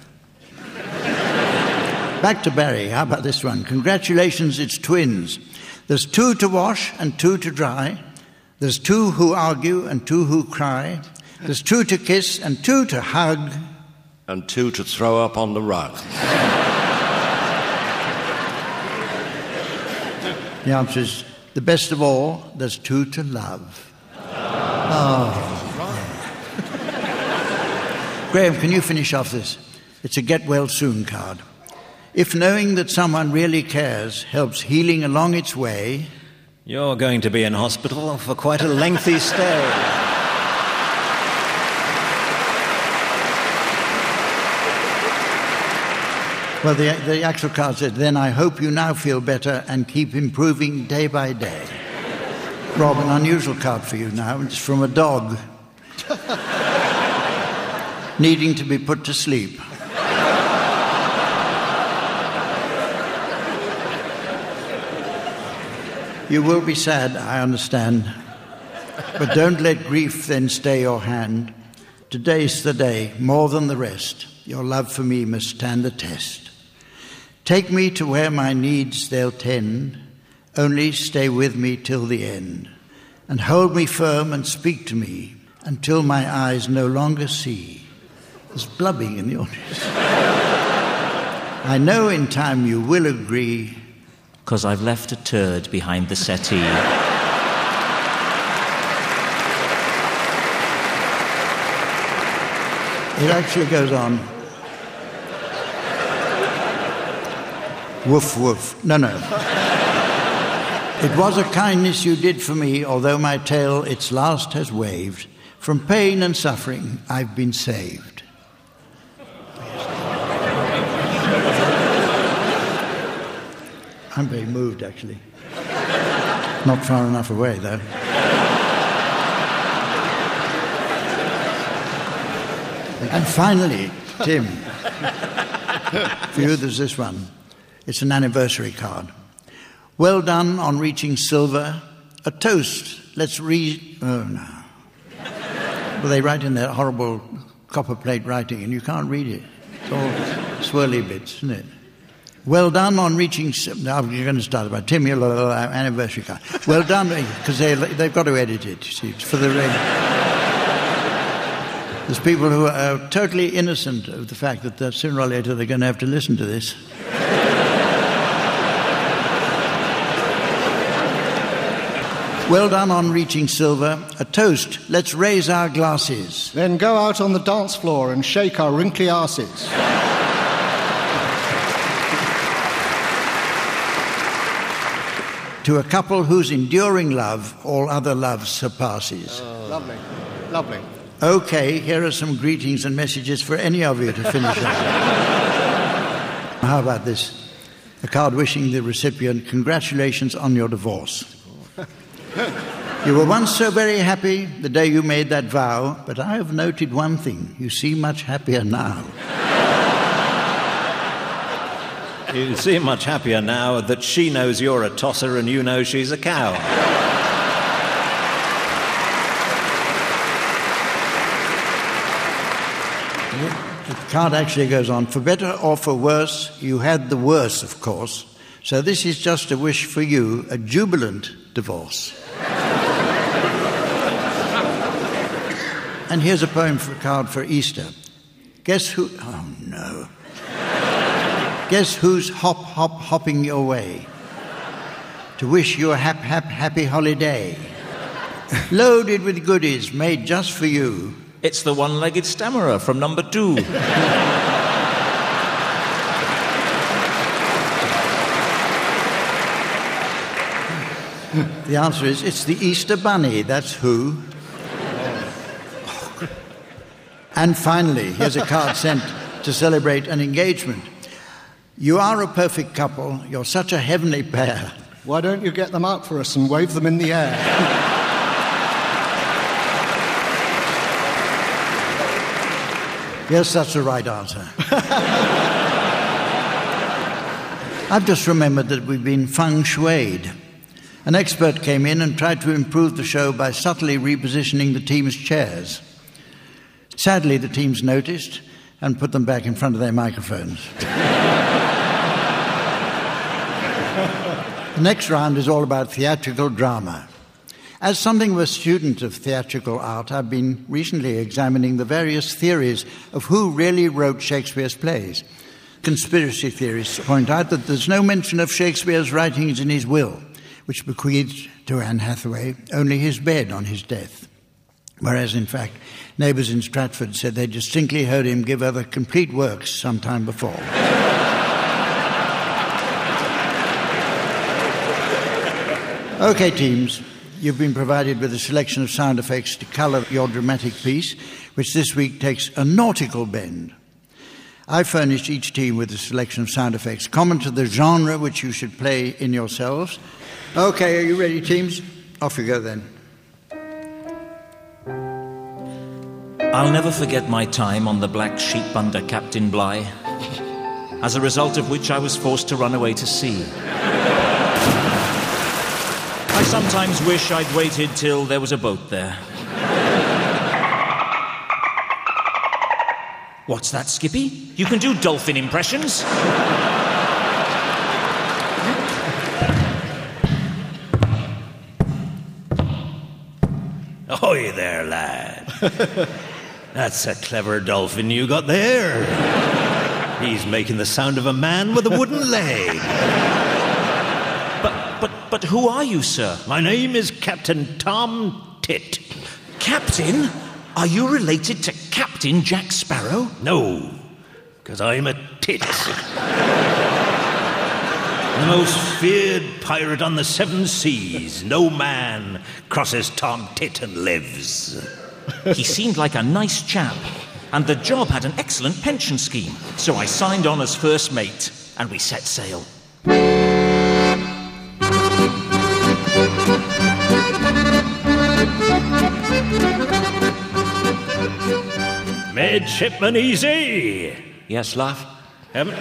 Back 2.21 2.43
to 2.43 2.51
Barry. 2.51 2.89
How 2.89 3.03
about 3.03 3.23
this 3.23 3.43
one? 3.43 3.63
Congratulations, 3.63 4.59
it's 4.59 4.77
twins. 4.77 5.39
There's 5.87 6.05
two 6.05 6.35
to 6.35 6.47
wash 6.47 6.93
and 6.99 7.17
two 7.17 7.37
to 7.39 7.49
dry. 7.49 7.97
There's 8.59 8.77
two 8.77 9.11
who 9.11 9.33
argue 9.33 9.87
and 9.87 10.05
two 10.05 10.25
who 10.25 10.43
cry. 10.43 11.01
There's 11.41 11.61
two 11.61 11.85
to 11.85 11.97
kiss 11.97 12.39
and 12.39 12.61
two 12.63 12.85
to 12.87 12.99
hug. 12.99 13.51
And 14.27 14.47
two 14.47 14.71
to 14.71 14.83
throw 14.83 15.23
up 15.23 15.37
on 15.37 15.53
the 15.53 15.61
rug. 15.61 15.95
The 20.65 20.73
answer 20.73 20.99
is 20.99 21.23
the 21.53 21.61
best 21.61 21.93
of 21.93 22.01
all, 22.01 22.51
there's 22.55 22.77
two 22.77 23.05
to 23.05 23.23
love. 23.23 23.91
Oh. 24.17 25.55
Graeme, 28.31 28.55
can 28.55 28.71
you 28.71 28.81
finish 28.81 29.13
off 29.13 29.31
this? 29.31 29.57
It's 30.03 30.17
a 30.17 30.21
get 30.21 30.45
well 30.45 30.67
soon 30.67 31.05
card. 31.05 31.39
If 32.13 32.35
knowing 32.35 32.75
that 32.75 32.89
someone 32.89 33.31
really 33.31 33.63
cares 33.63 34.23
helps 34.23 34.61
healing 34.61 35.03
along 35.03 35.33
its 35.33 35.55
way, 35.55 36.07
You're 36.69 36.95
going 36.95 37.21
to 37.21 37.31
be 37.31 37.45
in 37.45 37.53
hospital 37.53 38.15
for 38.19 38.35
quite 38.35 38.61
a 38.61 38.67
lengthy 38.67 39.17
stay. 39.17 39.59
well, 46.63 46.75
the, 46.75 46.95
the 47.07 47.23
actual 47.23 47.49
card 47.49 47.77
said, 47.77 47.95
then 47.95 48.15
I 48.15 48.29
hope 48.29 48.61
you 48.61 48.69
now 48.69 48.93
feel 48.93 49.19
better 49.19 49.65
and 49.67 49.87
keep 49.87 50.13
improving 50.13 50.85
day 50.85 51.07
by 51.07 51.33
day. 51.33 51.65
Rob, 52.77 52.97
an 52.97 53.09
unusual 53.09 53.55
card 53.55 53.81
for 53.81 53.97
you 53.97 54.11
now. 54.11 54.39
It's 54.41 54.55
from 54.55 54.83
a 54.83 54.87
dog 54.87 55.39
needing 58.19 58.53
to 58.53 58.63
be 58.63 58.77
put 58.77 59.05
to 59.05 59.13
sleep. 59.15 59.59
You 66.29 66.43
will 66.43 66.61
be 66.61 66.75
sad, 66.75 67.17
I 67.17 67.41
understand. 67.41 68.05
But 69.17 69.33
don't 69.33 69.61
let 69.61 69.87
grief 69.87 70.27
then 70.27 70.47
stay 70.47 70.81
your 70.81 71.01
hand. 71.01 71.51
Today's 72.11 72.61
the 72.61 72.73
day, 72.73 73.13
more 73.17 73.49
than 73.49 73.65
the 73.65 73.75
rest. 73.75 74.27
Your 74.45 74.63
love 74.63 74.91
for 74.91 75.01
me 75.01 75.25
must 75.25 75.47
stand 75.47 75.83
the 75.83 75.89
test. 75.89 76.51
Take 77.45 77.71
me 77.71 77.89
to 77.91 78.05
where 78.05 78.29
my 78.29 78.53
needs 78.53 79.09
they'll 79.09 79.31
tend, 79.31 79.97
only 80.55 80.91
stay 80.91 81.29
with 81.29 81.55
me 81.55 81.75
till 81.75 82.05
the 82.05 82.23
end. 82.23 82.69
And 83.27 83.41
hold 83.41 83.75
me 83.75 83.87
firm 83.87 84.31
and 84.31 84.45
speak 84.45 84.85
to 84.87 84.95
me 84.95 85.35
until 85.61 86.03
my 86.03 86.31
eyes 86.31 86.69
no 86.69 86.85
longer 86.85 87.27
see. 87.27 87.81
There's 88.49 88.67
blubbing 88.67 89.17
in 89.17 89.29
the 89.29 89.37
audience. 89.37 89.79
I 91.65 91.79
know 91.79 92.07
in 92.07 92.27
time 92.27 92.67
you 92.67 92.81
will 92.81 93.07
agree 93.07 93.75
Because 94.49 94.65
I've 94.65 94.81
left 94.81 95.11
a 95.11 95.15
turd 95.15 95.69
behind 95.69 96.09
the 96.09 96.15
settee. 96.15 96.55
It 103.23 103.29
actually 103.29 103.67
goes 103.67 103.91
on. 103.91 104.17
Woof, 108.11 108.35
woof. 108.39 108.83
No, 108.83 108.97
no. 108.97 109.15
It 111.03 111.15
was 111.15 111.37
a 111.37 111.43
kindness 111.53 112.03
you 112.03 112.15
did 112.15 112.41
for 112.41 112.55
me, 112.55 112.83
although 112.83 113.19
my 113.19 113.37
tail 113.37 113.83
its 113.83 114.11
last 114.11 114.53
has 114.53 114.71
waved. 114.71 115.27
From 115.59 115.85
pain 115.85 116.23
and 116.23 116.35
suffering, 116.35 116.97
I've 117.07 117.35
been 117.35 117.53
saved. 117.53 118.18
I'm 124.19 124.27
very 124.27 124.45
moved, 124.45 124.83
actually. 124.83 125.17
Not 126.65 126.85
far 126.85 127.07
enough 127.07 127.29
away, 127.29 127.57
though. 127.57 127.79
And 133.11 133.25
finally, 133.25 133.89
Tim, 134.25 134.45
for 136.33 136.41
you, 136.41 136.57
there's 136.57 136.77
this 136.77 136.97
one. 136.97 137.27
It's 137.87 138.01
an 138.01 138.11
anniversary 138.11 138.73
card. 138.73 139.07
Well 139.97 140.21
done 140.21 140.59
on 140.59 140.79
reaching 140.79 141.15
silver. 141.15 141.81
A 142.25 142.31
toast. 142.31 142.99
Let's 143.15 143.39
re. 143.39 143.97
Oh, 144.01 144.23
no. 144.23 144.45
Well, 146.01 146.09
they 146.09 146.19
write 146.19 146.43
in 146.43 146.55
that 146.55 146.71
horrible 146.71 147.21
copper 147.67 147.95
plate 147.95 148.25
writing, 148.25 148.65
and 148.65 148.73
you 148.73 148.81
can't 148.81 149.09
read 149.09 149.27
it. 149.27 149.43
It's 149.81 149.93
all 149.93 150.09
swirly 150.59 151.07
bits, 151.07 151.37
isn't 151.37 151.51
it? 151.51 151.65
Well 152.45 152.71
done 152.71 152.97
on 152.99 153.15
reaching. 153.15 153.53
Now 153.83 154.01
you're 154.01 154.23
going 154.23 154.37
to 154.37 154.41
start 154.41 154.67
about 154.67 154.87
Tim. 154.87 155.05
Your 155.05 155.23
uh, 155.23 155.51
anniversary 155.51 156.23
card. 156.23 156.39
Well 156.67 156.83
done, 156.83 157.09
because 157.09 157.59
they, 157.59 157.75
they've 157.75 158.13
got 158.13 158.23
to 158.23 158.37
edit 158.37 158.65
it. 158.65 158.83
See, 158.83 159.11
for 159.11 159.37
the. 159.37 159.49
There's 162.07 162.19
people 162.19 162.49
who 162.49 162.65
are 162.65 162.97
totally 163.09 163.49
innocent 163.49 164.07
of 164.07 164.29
the 164.29 164.35
fact 164.35 164.63
that 164.63 164.93
sooner 164.93 165.21
or 165.21 165.27
later 165.27 165.53
they're 165.53 165.67
going 165.67 165.81
to 165.81 165.85
have 165.85 165.99
to 165.99 166.07
listen 166.07 166.37
to 166.37 166.45
this. 166.45 166.73
Well 172.49 172.67
done 172.67 172.89
on 172.89 173.11
reaching 173.11 173.47
silver. 173.47 174.03
A 174.19 174.25
toast. 174.25 174.79
Let's 174.89 175.13
raise 175.13 175.49
our 175.49 175.69
glasses. 175.69 176.51
Then 176.53 176.77
go 176.77 176.95
out 176.97 177.21
on 177.21 177.33
the 177.33 177.39
dance 177.39 177.75
floor 177.75 178.11
and 178.11 178.25
shake 178.25 178.59
our 178.59 178.71
wrinkly 178.71 179.07
asses. 179.07 179.69
To 185.69 185.77
a 185.77 185.83
couple 185.83 186.23
whose 186.23 186.49
enduring 186.49 187.11
love 187.11 187.55
all 187.63 187.91
other 187.91 188.15
love 188.15 188.47
surpasses. 188.47 189.39
Oh. 189.39 189.67
Lovely, 189.69 189.97
lovely. 190.49 190.79
Okay, 191.21 191.77
here 191.77 192.03
are 192.03 192.11
some 192.11 192.37
greetings 192.37 192.85
and 192.85 192.95
messages 192.95 193.39
for 193.39 193.55
any 193.55 193.83
of 193.83 194.01
you 194.01 194.11
to 194.11 194.31
finish 194.31 194.57
up. 194.57 194.73
How 196.63 196.79
about 196.79 197.05
this? 197.05 197.53
A 198.01 198.07
card 198.07 198.33
wishing 198.33 198.71
the 198.71 198.81
recipient 198.81 199.47
congratulations 199.47 200.33
on 200.33 200.55
your 200.55 200.69
divorce. 200.69 201.23
You 203.05 203.15
were 203.15 203.25
once 203.25 203.55
so 203.55 203.71
very 203.71 203.99
happy 203.99 204.43
the 204.43 204.67
day 204.67 204.87
you 204.87 205.01
made 205.01 205.29
that 205.29 205.45
vow, 205.45 206.03
but 206.05 206.19
I 206.19 206.35
have 206.35 206.51
noted 206.51 206.93
one 206.93 207.15
thing. 207.15 207.55
You 207.57 207.69
seem 207.69 208.01
much 208.01 208.23
happier 208.23 208.65
now. 208.65 209.05
You 212.33 212.55
seem 212.55 212.83
much 212.83 213.05
happier 213.05 213.41
now 213.41 213.81
that 213.81 214.03
she 214.03 214.29
knows 214.29 214.61
you're 214.61 214.83
a 214.83 214.89
tosser 214.91 215.37
and 215.37 215.49
you 215.49 215.63
know 215.63 215.81
she's 215.81 216.11
a 216.11 216.17
cow. 216.17 216.51
The 223.87 223.95
card 224.11 224.33
actually 224.33 224.67
goes 224.67 224.91
on 224.91 225.07
for 225.07 225.19
better 225.19 225.57
or 225.63 225.75
for 225.75 225.95
worse, 225.95 226.55
you 226.61 226.77
had 226.77 227.09
the 227.09 227.17
worse, 227.17 227.63
of 227.63 227.81
course. 227.81 228.25
So 228.63 228.83
this 228.83 229.07
is 229.07 229.17
just 229.17 229.49
a 229.51 229.57
wish 229.57 229.85
for 229.85 230.03
you, 230.03 230.45
a 230.51 230.57
jubilant 230.59 231.31
divorce. 231.55 232.13
and 236.11 236.21
here's 236.21 236.43
a 236.43 236.47
poem 236.47 236.77
for 236.77 236.91
a 236.91 236.99
card 236.99 237.29
for 237.29 237.43
Easter. 237.43 237.87
Guess 238.63 238.89
who? 238.91 239.09
Oh 239.19 239.45
no. 239.59 240.07
Guess 241.69 241.95
who's 241.95 242.29
hop, 242.29 242.57
hop, 242.57 242.93
hopping 242.93 243.43
your 243.43 243.63
way 243.63 244.07
to 245.37 245.47
wish 245.47 245.77
you 245.77 245.91
a 245.91 245.97
hap, 245.97 246.15
hap, 246.15 246.45
happy 246.45 246.85
holiday? 246.85 247.55
Loaded 248.71 249.21
with 249.21 249.45
goodies 249.45 249.93
made 249.93 250.25
just 250.25 250.51
for 250.51 250.65
you. 250.65 251.13
It's 251.43 251.61
the 251.61 251.75
one 251.75 251.99
legged 251.99 252.25
stammerer 252.25 252.79
from 252.79 252.97
number 252.97 253.21
two. 253.21 253.55
The 261.67 261.75
answer 261.75 262.07
is 262.07 262.23
it's 262.23 262.45
the 262.45 262.55
Easter 262.55 262.97
Bunny. 262.97 263.43
That's 263.43 263.75
who. 263.75 264.17
And 267.35 267.55
finally, 267.55 268.11
here's 268.13 268.35
a 268.35 268.45
card 268.45 268.75
sent 268.75 269.03
to 269.43 269.53
celebrate 269.53 270.07
an 270.07 270.19
engagement. 270.19 270.83
You 271.81 271.97
are 271.97 272.21
a 272.21 272.27
perfect 272.27 272.75
couple. 272.75 273.21
You're 273.29 273.45
such 273.45 273.71
a 273.71 273.77
heavenly 273.77 274.21
pair. 274.21 274.73
Why 275.05 275.21
don't 275.21 275.41
you 275.41 275.49
get 275.49 275.71
them 275.71 275.85
out 275.85 276.05
for 276.05 276.19
us 276.19 276.35
and 276.35 276.49
wave 276.49 276.73
them 276.73 276.85
in 276.85 276.97
the 276.97 277.13
air? 277.13 277.31
Yes, 283.29 283.53
that's 283.53 283.71
the 283.71 283.81
right 283.81 284.05
answer. 284.05 284.45
I've 287.89 288.05
just 288.05 288.27
remembered 288.27 288.67
that 288.67 288.85
we've 288.85 289.01
been 289.01 289.25
feng 289.25 289.63
shuied. 289.63 290.29
An 291.05 291.15
expert 291.15 291.61
came 291.61 291.85
in 291.85 292.01
and 292.01 292.17
tried 292.17 292.41
to 292.41 292.51
improve 292.51 292.97
the 292.97 293.05
show 293.05 293.31
by 293.31 293.51
subtly 293.51 293.97
repositioning 293.97 294.73
the 294.73 294.81
team's 294.81 295.15
chairs. 295.15 295.81
Sadly, 296.97 297.37
the 297.37 297.47
teams 297.47 297.81
noticed 297.81 298.41
and 298.81 298.99
put 298.99 299.13
them 299.13 299.23
back 299.23 299.45
in 299.45 299.55
front 299.55 299.75
of 299.75 299.79
their 299.79 299.93
microphones. 299.93 300.59
The 304.79 304.83
next 304.83 305.09
round 305.09 305.37
is 305.37 305.49
all 305.49 305.63
about 305.63 305.91
theatrical 305.91 306.47
drama. 306.47 307.05
As 307.81 307.99
something 307.99 308.31
of 308.31 308.37
a 308.37 308.47
student 308.47 309.01
of 309.01 309.13
theatrical 309.13 309.77
art, 309.77 310.09
I've 310.09 310.29
been 310.29 310.63
recently 310.69 311.17
examining 311.17 311.75
the 311.75 311.83
various 311.83 312.33
theories 312.33 312.85
of 313.11 313.25
who 313.25 313.51
really 313.51 313.89
wrote 313.89 314.21
Shakespeare's 314.21 314.77
plays. 314.77 315.25
Conspiracy 315.81 316.49
theorists 316.49 316.97
point 316.97 317.29
out 317.29 317.49
that 317.49 317.67
there's 317.67 317.89
no 317.89 318.01
mention 318.01 318.39
of 318.39 318.53
Shakespeare's 318.53 319.11
writings 319.11 319.59
in 319.59 319.69
his 319.69 319.85
will, 319.85 320.17
which 320.63 320.85
bequeathed 320.85 321.49
to 321.65 321.81
Anne 321.81 321.99
Hathaway 321.99 322.55
only 322.71 322.99
his 322.99 323.19
bed 323.19 323.51
on 323.51 323.65
his 323.65 323.83
death. 323.83 324.29
Whereas, 324.99 325.35
in 325.35 325.45
fact, 325.45 325.73
neighbours 326.17 326.51
in 326.51 326.61
Stratford 326.61 327.17
said 327.17 327.35
they 327.35 327.47
distinctly 327.47 328.05
heard 328.05 328.25
him 328.25 328.43
give 328.43 328.63
other 328.63 328.85
complete 328.85 329.33
works 329.33 329.71
some 329.71 329.99
time 329.99 330.23
before. 330.23 330.55
Okay, 336.19 336.51
teams, 336.51 337.01
you've 337.39 337.57
been 337.57 337.73
provided 337.73 338.19
with 338.19 338.33
a 338.33 338.39
selection 338.39 338.83
of 338.83 338.91
sound 338.91 339.19
effects 339.19 339.55
to 339.57 339.65
colour 339.65 340.03
your 340.09 340.27
dramatic 340.27 340.73
piece, 340.73 341.13
which 341.55 341.73
this 341.73 341.95
week 341.95 342.19
takes 342.19 342.49
a 342.57 342.65
nautical 342.65 343.25
bend. 343.25 343.73
I 344.67 344.83
furnished 344.83 345.29
each 345.29 345.53
team 345.53 345.77
with 345.77 345.91
a 345.91 345.97
selection 345.97 346.43
of 346.43 346.49
sound 346.49 346.75
effects 346.75 347.07
common 347.07 347.39
to 347.39 347.51
the 347.51 347.65
genre 347.65 348.17
which 348.17 348.43
you 348.43 348.51
should 348.51 348.77
play 348.77 349.15
in 349.19 349.33
yourselves. 349.33 349.97
Okay, 350.55 350.99
are 350.99 351.01
you 351.01 351.19
ready, 351.19 351.41
teams? 351.41 351.81
Off 352.21 352.37
you 352.37 352.45
go 352.45 352.59
then. 352.59 352.83
I'll 356.53 356.71
never 356.71 356.91
forget 356.91 357.29
my 357.29 357.45
time 357.45 357.87
on 357.87 357.99
the 357.99 358.07
black 358.07 358.39
sheep 358.39 358.75
under 358.75 359.01
Captain 359.07 359.49
Bligh, 359.49 359.87
as 361.01 361.15
a 361.15 361.21
result 361.21 361.57
of 361.57 361.69
which 361.69 361.89
I 361.89 361.99
was 361.99 362.15
forced 362.15 362.49
to 362.49 362.55
run 362.55 362.73
away 362.73 362.93
to 362.93 363.05
sea. 363.05 363.45
I 366.39 366.43
sometimes 366.43 367.05
wish 367.05 367.31
I'd 367.31 367.53
waited 367.53 367.93
till 367.97 368.23
there 368.23 368.39
was 368.39 368.53
a 368.53 368.57
boat 368.57 368.89
there. 368.89 369.11
What's 373.45 373.71
that, 373.71 373.89
Skippy? 373.89 374.53
You 374.55 374.65
can 374.65 374.79
do 374.79 374.93
dolphin 375.01 375.35
impressions? 375.35 376.01
Ahoy 384.07 384.53
there, 384.53 384.85
lad. 384.85 385.45
That's 386.73 387.05
a 387.05 387.15
clever 387.15 387.59
dolphin 387.59 388.09
you 388.09 388.27
got 388.27 388.47
there. 388.47 389.03
He's 390.21 390.45
making 390.45 390.77
the 390.77 390.85
sound 390.85 391.17
of 391.17 391.25
a 391.25 391.33
man 391.33 391.75
with 391.75 391.85
a 391.85 391.99
wooden 391.99 392.31
leg. 392.31 393.58
But, 394.61 394.99
but, 394.99 395.11
but 395.31 395.43
who 395.45 395.69
are 395.69 395.83
you, 395.83 396.01
sir? 396.01 396.37
My 396.45 396.59
name 396.59 396.95
is 396.95 397.11
Captain 397.11 397.77
Tom 397.77 398.57
Tit. 398.61 398.99
Captain? 399.59 400.29
Are 400.75 400.85
you 400.85 401.07
related 401.07 401.63
to 401.63 401.73
Captain 401.91 402.41
Jack 402.41 402.73
Sparrow? 402.73 403.29
No, 403.41 403.89
because 404.57 404.81
I'm 404.81 405.07
a 405.07 405.13
tit. 405.39 405.61
the 405.61 405.67
most 408.47 408.77
feared 408.99 409.43
pirate 409.61 410.01
on 410.01 410.15
the 410.15 410.23
seven 410.23 410.67
seas. 410.67 411.43
No 411.43 411.69
man 411.69 412.41
crosses 412.67 413.09
Tom 413.11 413.47
Tit 413.55 413.81
and 413.81 413.95
lives. 413.95 414.85
He 415.45 415.63
seemed 415.63 415.95
like 415.97 416.15
a 416.15 416.23
nice 416.23 416.63
chap, 416.63 416.97
and 417.53 417.65
the 417.65 417.75
job 417.75 418.09
had 418.09 418.25
an 418.25 418.33
excellent 418.37 418.81
pension 418.81 419.17
scheme. 419.17 419.53
So 419.77 419.95
I 419.95 420.05
signed 420.05 420.47
on 420.47 420.59
as 420.59 420.75
first 420.75 421.13
mate, 421.13 421.51
and 421.77 421.89
we 421.89 421.97
set 421.97 422.23
sail. 422.23 422.65
Midshipman 432.51 433.15
Easy. 433.15 434.15
Yes, 434.47 434.75
love? 434.75 435.05
Haven't, 435.53 435.75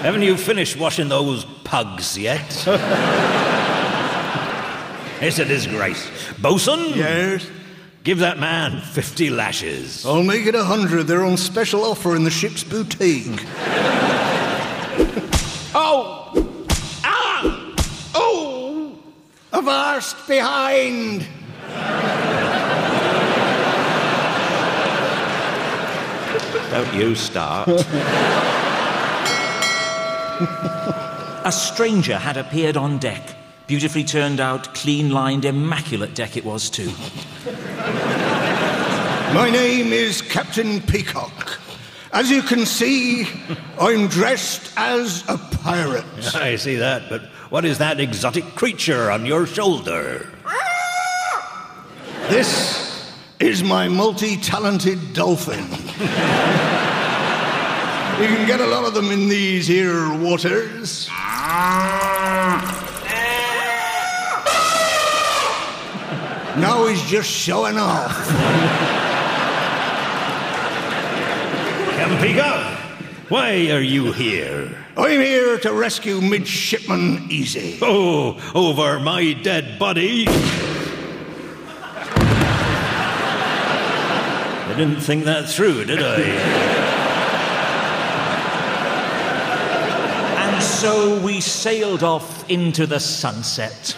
haven't 0.00 0.22
you 0.22 0.38
finished 0.38 0.78
washing 0.78 1.10
those 1.10 1.44
pugs 1.64 2.16
yet? 2.16 2.40
it's 5.20 5.38
a 5.38 5.44
disgrace. 5.44 6.10
Bosun? 6.40 6.96
Yes? 6.96 7.46
Give 8.04 8.20
that 8.20 8.38
man 8.38 8.80
50 8.80 9.28
lashes. 9.30 10.06
I'll 10.06 10.22
make 10.22 10.46
it 10.46 10.54
a 10.54 10.64
hundred. 10.64 11.08
They're 11.08 11.24
on 11.24 11.36
special 11.36 11.84
offer 11.84 12.16
in 12.16 12.24
the 12.24 12.30
ship's 12.30 12.64
boutique. 12.64 13.26
oh! 15.74 16.32
Ah! 17.04 17.74
Oh! 18.14 18.98
Avast 19.52 20.26
behind! 20.26 21.26
Don't 26.74 26.92
you 26.92 27.14
start. 27.14 27.68
A 31.44 31.52
stranger 31.52 32.18
had 32.18 32.36
appeared 32.36 32.76
on 32.76 32.98
deck. 32.98 33.36
Beautifully 33.68 34.02
turned 34.02 34.40
out, 34.40 34.74
clean 34.74 35.10
lined, 35.10 35.44
immaculate 35.44 36.16
deck 36.16 36.36
it 36.36 36.44
was, 36.44 36.68
too. 36.68 36.90
My 39.32 39.50
name 39.52 39.92
is 39.92 40.20
Captain 40.20 40.80
Peacock. 40.80 41.60
As 42.12 42.28
you 42.28 42.42
can 42.42 42.66
see, 42.66 43.28
I'm 43.80 44.08
dressed 44.08 44.72
as 44.76 45.22
a 45.28 45.38
pirate. 45.38 46.04
I 46.34 46.56
see 46.56 46.74
that, 46.74 47.08
but 47.08 47.22
what 47.50 47.64
is 47.64 47.78
that 47.78 48.00
exotic 48.00 48.56
creature 48.56 49.12
on 49.12 49.26
your 49.26 49.46
shoulder? 49.46 50.28
This 52.28 52.83
is 53.44 53.62
my 53.62 53.86
multi 53.86 54.38
talented 54.38 55.12
dolphin. 55.12 55.60
you 58.18 58.26
can 58.26 58.46
get 58.46 58.58
a 58.58 58.66
lot 58.66 58.84
of 58.84 58.94
them 58.94 59.10
in 59.10 59.28
these 59.28 59.66
here 59.66 60.08
waters. 60.14 61.08
Now 66.56 66.86
he's 66.86 67.02
just 67.02 67.28
showing 67.28 67.76
off. 67.76 68.26
Captain 71.98 72.18
Peacock, 72.26 72.78
why 73.28 73.70
are 73.70 73.82
you 73.82 74.12
here? 74.12 74.74
I'm 74.96 75.20
here 75.20 75.58
to 75.58 75.72
rescue 75.74 76.22
Midshipman 76.22 77.30
Easy. 77.30 77.78
Oh, 77.82 78.40
over 78.54 78.98
my 79.00 79.34
dead 79.34 79.78
body. 79.78 80.26
I 84.74 84.76
didn't 84.76 85.02
think 85.02 85.22
that 85.26 85.48
through, 85.48 85.84
did 85.84 86.00
I? 86.02 86.20
And 90.48 90.60
so 90.60 91.20
we 91.20 91.40
sailed 91.40 92.02
off 92.02 92.50
into 92.50 92.84
the 92.84 92.98
sunset. 92.98 93.96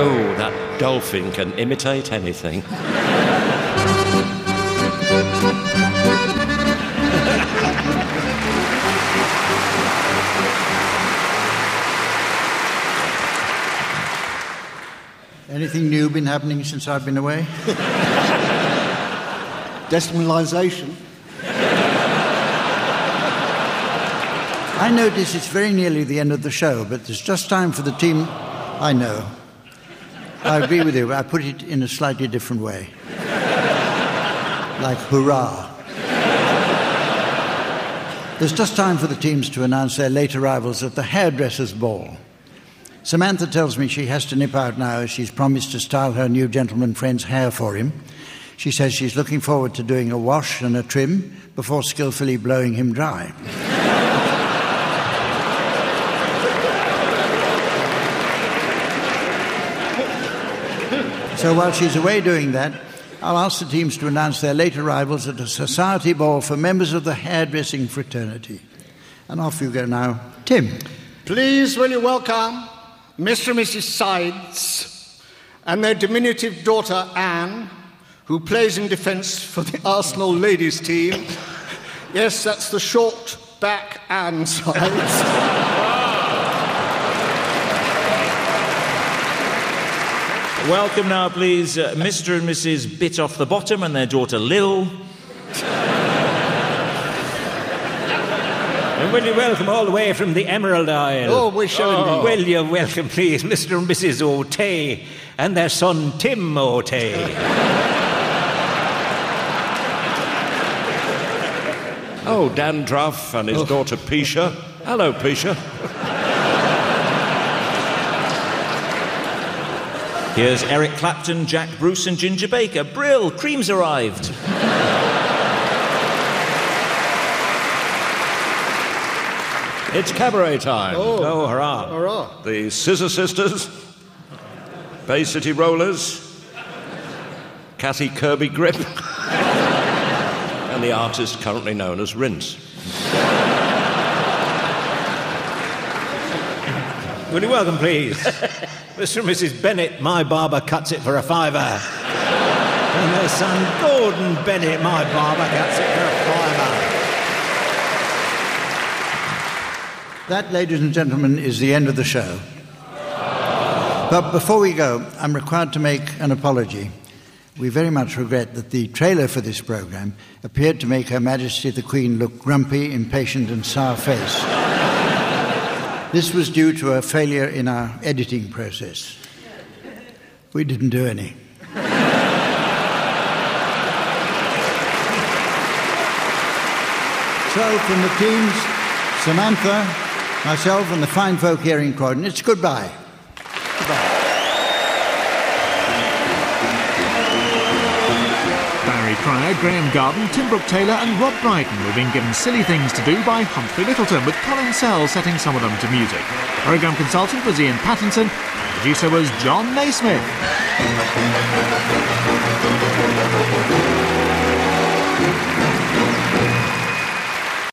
Oh, 0.00 0.34
that 0.38 0.80
dolphin 0.80 1.30
can 1.30 1.52
imitate 1.52 2.10
anything. 2.10 2.64
Anything 15.74 15.90
new 15.90 16.08
been 16.08 16.26
happening 16.26 16.62
since 16.62 16.86
I've 16.86 17.04
been 17.04 17.16
away? 17.16 17.44
Decimalisation. 19.90 20.94
I 24.78 24.92
notice 24.94 25.34
it's 25.34 25.48
very 25.48 25.72
nearly 25.72 26.04
the 26.04 26.20
end 26.20 26.30
of 26.30 26.44
the 26.44 26.50
show, 26.52 26.84
but 26.84 27.06
there's 27.06 27.20
just 27.20 27.48
time 27.48 27.72
for 27.72 27.82
the 27.82 27.90
team. 27.90 28.28
I 28.28 28.92
know. 28.92 29.28
I 30.44 30.62
agree 30.62 30.84
with 30.84 30.94
you. 30.94 31.08
but 31.08 31.16
I 31.16 31.28
put 31.28 31.44
it 31.44 31.64
in 31.64 31.82
a 31.82 31.88
slightly 31.88 32.28
different 32.28 32.62
way. 32.62 32.90
Like 34.80 34.98
hurrah. 35.08 35.72
There's 38.38 38.52
just 38.52 38.76
time 38.76 38.96
for 38.96 39.08
the 39.08 39.16
teams 39.16 39.50
to 39.50 39.64
announce 39.64 39.96
their 39.96 40.08
late 40.08 40.36
arrivals 40.36 40.84
at 40.84 40.94
the 40.94 41.02
hairdresser's 41.02 41.72
ball. 41.72 42.16
Samantha 43.04 43.46
tells 43.46 43.76
me 43.76 43.86
she 43.86 44.06
has 44.06 44.24
to 44.24 44.34
nip 44.34 44.54
out 44.54 44.78
now 44.78 45.00
as 45.00 45.10
she's 45.10 45.30
promised 45.30 45.72
to 45.72 45.78
style 45.78 46.12
her 46.12 46.26
new 46.26 46.48
gentleman 46.48 46.94
friend's 46.94 47.24
hair 47.24 47.50
for 47.50 47.74
him. 47.74 47.92
She 48.56 48.70
says 48.70 48.94
she's 48.94 49.14
looking 49.14 49.40
forward 49.40 49.74
to 49.74 49.82
doing 49.82 50.10
a 50.10 50.16
wash 50.16 50.62
and 50.62 50.74
a 50.74 50.82
trim 50.82 51.38
before 51.54 51.82
skillfully 51.82 52.38
blowing 52.38 52.72
him 52.72 52.94
dry. 52.94 53.26
so 61.36 61.52
while 61.52 61.72
she's 61.72 61.96
away 61.96 62.22
doing 62.22 62.52
that, 62.52 62.72
I'll 63.20 63.36
ask 63.36 63.58
the 63.58 63.66
teams 63.66 63.98
to 63.98 64.06
announce 64.06 64.40
their 64.40 64.54
late 64.54 64.78
arrivals 64.78 65.28
at 65.28 65.38
a 65.40 65.46
society 65.46 66.14
ball 66.14 66.40
for 66.40 66.56
members 66.56 66.94
of 66.94 67.04
the 67.04 67.12
hairdressing 67.12 67.86
fraternity. 67.86 68.62
And 69.28 69.42
off 69.42 69.60
you 69.60 69.70
go 69.70 69.84
now. 69.84 70.20
Tim. 70.46 70.70
Please, 71.26 71.76
will 71.76 71.90
you 71.90 72.00
welcome 72.00 72.70
Mr. 73.18 73.50
and 73.50 73.60
Mrs. 73.60 73.82
Sides 73.82 75.22
and 75.66 75.84
their 75.84 75.94
diminutive 75.94 76.64
daughter 76.64 77.08
Anne, 77.14 77.70
who 78.24 78.40
plays 78.40 78.76
in 78.76 78.88
defence 78.88 79.42
for 79.42 79.62
the 79.62 79.80
Arsenal 79.84 80.34
ladies 80.34 80.80
team. 80.80 81.24
Yes, 82.12 82.42
that's 82.42 82.70
the 82.70 82.80
short 82.80 83.38
back 83.60 84.00
Anne 84.08 84.46
Sides. 84.46 85.74
Welcome 90.68 91.08
now, 91.08 91.28
please, 91.28 91.78
uh, 91.78 91.94
Mr. 91.94 92.38
and 92.38 92.48
Mrs. 92.48 92.98
Bit 92.98 93.18
Off 93.20 93.36
the 93.36 93.46
Bottom 93.46 93.82
and 93.82 93.94
their 93.94 94.06
daughter 94.06 94.38
Lil. 94.38 94.88
And 98.96 99.03
will 99.14 99.24
you 99.24 99.34
welcome 99.34 99.68
all 99.68 99.84
the 99.84 99.92
way 99.92 100.12
from 100.12 100.34
the 100.34 100.44
Emerald 100.44 100.88
Isle? 100.88 101.32
Oh, 101.32 101.48
we 101.48 101.68
shall 101.68 101.88
oh. 101.88 102.02
indeed. 102.02 102.24
Will 102.24 102.48
you 102.48 102.64
welcome, 102.68 103.08
please, 103.08 103.44
Mr. 103.44 103.78
and 103.78 103.86
Mrs. 103.86 104.20
O'Tay 104.20 105.04
and 105.38 105.56
their 105.56 105.68
son 105.68 106.12
Tim 106.18 106.58
O'Tay? 106.58 107.70
Oh, 112.26 112.48
Dandruff 112.48 113.34
and 113.34 113.50
his 113.50 113.58
oh. 113.58 113.66
daughter 113.66 113.98
Pisha. 113.98 114.50
Hello, 114.84 115.12
Pisha. 115.12 115.54
Here's 120.34 120.62
Eric 120.62 120.92
Clapton, 120.92 121.44
Jack 121.44 121.68
Bruce, 121.78 122.06
and 122.06 122.16
Ginger 122.16 122.48
Baker. 122.48 122.82
Brill, 122.82 123.30
cream's 123.30 123.68
arrived. 123.68 124.32
It's 129.94 130.10
cabaret 130.10 130.58
time. 130.58 130.96
Oh. 130.96 131.24
oh, 131.24 131.46
hurrah. 131.46 131.88
Hurrah. 131.88 132.42
The 132.42 132.68
Scissor 132.68 133.08
Sisters, 133.08 133.68
Bay 135.06 135.22
City 135.22 135.52
Rollers, 135.52 136.44
Kathy 137.78 138.08
Kirby 138.08 138.48
Grip, 138.48 138.74
and 138.74 140.82
the 140.82 140.90
artist 140.90 141.40
currently 141.42 141.74
known 141.74 142.00
as 142.00 142.16
Rinse. 142.16 142.56
Will 147.32 147.42
you 147.42 147.50
welcome, 147.50 147.78
please, 147.78 148.16
Mr. 148.96 149.20
and 149.20 149.28
Mrs. 149.28 149.62
Bennett, 149.62 150.00
my 150.00 150.24
barber 150.24 150.60
cuts 150.60 150.90
it 150.90 151.02
for 151.02 151.18
a 151.18 151.22
fiver. 151.22 151.58
And 151.58 153.14
their 153.14 153.28
son 153.28 153.80
Gordon 153.80 154.34
Bennett, 154.44 154.82
my 154.82 155.04
barber 155.12 155.46
cuts 155.56 155.78
it 155.78 155.86
for 155.86 156.02
a 156.02 156.34
fiver. 156.34 156.73
That, 160.26 160.54
ladies 160.54 160.80
and 160.80 160.94
gentlemen, 160.94 161.38
is 161.38 161.58
the 161.58 161.74
end 161.74 161.86
of 161.86 161.96
the 161.96 162.04
show. 162.04 162.40
But 164.10 164.32
before 164.32 164.58
we 164.58 164.72
go, 164.72 165.06
I'm 165.18 165.34
required 165.34 165.74
to 165.74 165.78
make 165.78 166.18
an 166.18 166.32
apology. 166.32 166.90
We 167.58 167.68
very 167.68 167.90
much 167.90 168.16
regret 168.16 168.54
that 168.54 168.70
the 168.70 168.88
trailer 168.88 169.28
for 169.28 169.42
this 169.42 169.60
program 169.60 170.16
appeared 170.42 170.80
to 170.80 170.86
make 170.86 171.08
Her 171.08 171.20
Majesty 171.20 171.68
the 171.68 171.82
Queen 171.82 172.18
look 172.18 172.38
grumpy, 172.38 172.94
impatient, 172.94 173.50
and 173.50 173.66
sour 173.66 173.96
faced. 173.96 174.40
this 176.12 176.32
was 176.32 176.48
due 176.48 176.72
to 176.78 176.92
a 176.92 177.02
failure 177.02 177.46
in 177.46 177.68
our 177.68 177.92
editing 178.02 178.48
process. 178.48 179.18
We 180.54 180.64
didn't 180.64 180.88
do 180.88 181.04
any. 181.06 181.36
So, 187.52 187.78
from 187.78 188.00
the 188.00 188.14
teams, 188.18 188.52
Samantha, 189.22 190.03
myself, 190.44 190.90
and 190.92 191.02
the 191.02 191.06
fine 191.06 191.36
folk 191.36 191.60
here 191.60 191.78
in 191.78 191.94
Croydon, 191.94 192.24
it's 192.24 192.42
goodbye. 192.42 192.90
Goodbye. 193.36 194.10
Barry 198.84 199.14
Cryer, 199.16 199.54
Graeme 199.60 199.90
Garden, 199.92 200.28
Tim 200.28 200.48
Brooke 200.48 200.66
Taylor, 200.66 200.92
and 200.92 201.20
Rob 201.20 201.32
Brydon 201.40 201.84
were 201.86 201.94
being 201.94 202.10
given 202.12 202.32
silly 202.34 202.62
things 202.62 202.92
to 202.92 203.04
do 203.04 203.16
by 203.24 203.42
Humphrey 203.42 203.84
Lyttelton, 203.84 204.24
with 204.26 204.34
Colin 204.42 204.72
Sell 204.72 205.08
setting 205.08 205.38
some 205.38 205.56
of 205.56 205.62
them 205.62 205.76
to 205.80 205.90
music. 205.90 206.20
Programme 206.64 206.96
consultant 206.96 207.44
was 207.46 207.58
Iain 207.58 207.76
Pattinson, 207.78 208.28
and 208.28 208.74
producer 208.80 209.08
was 209.08 209.30
Jon 209.42 209.74
Naismith. 209.74 210.20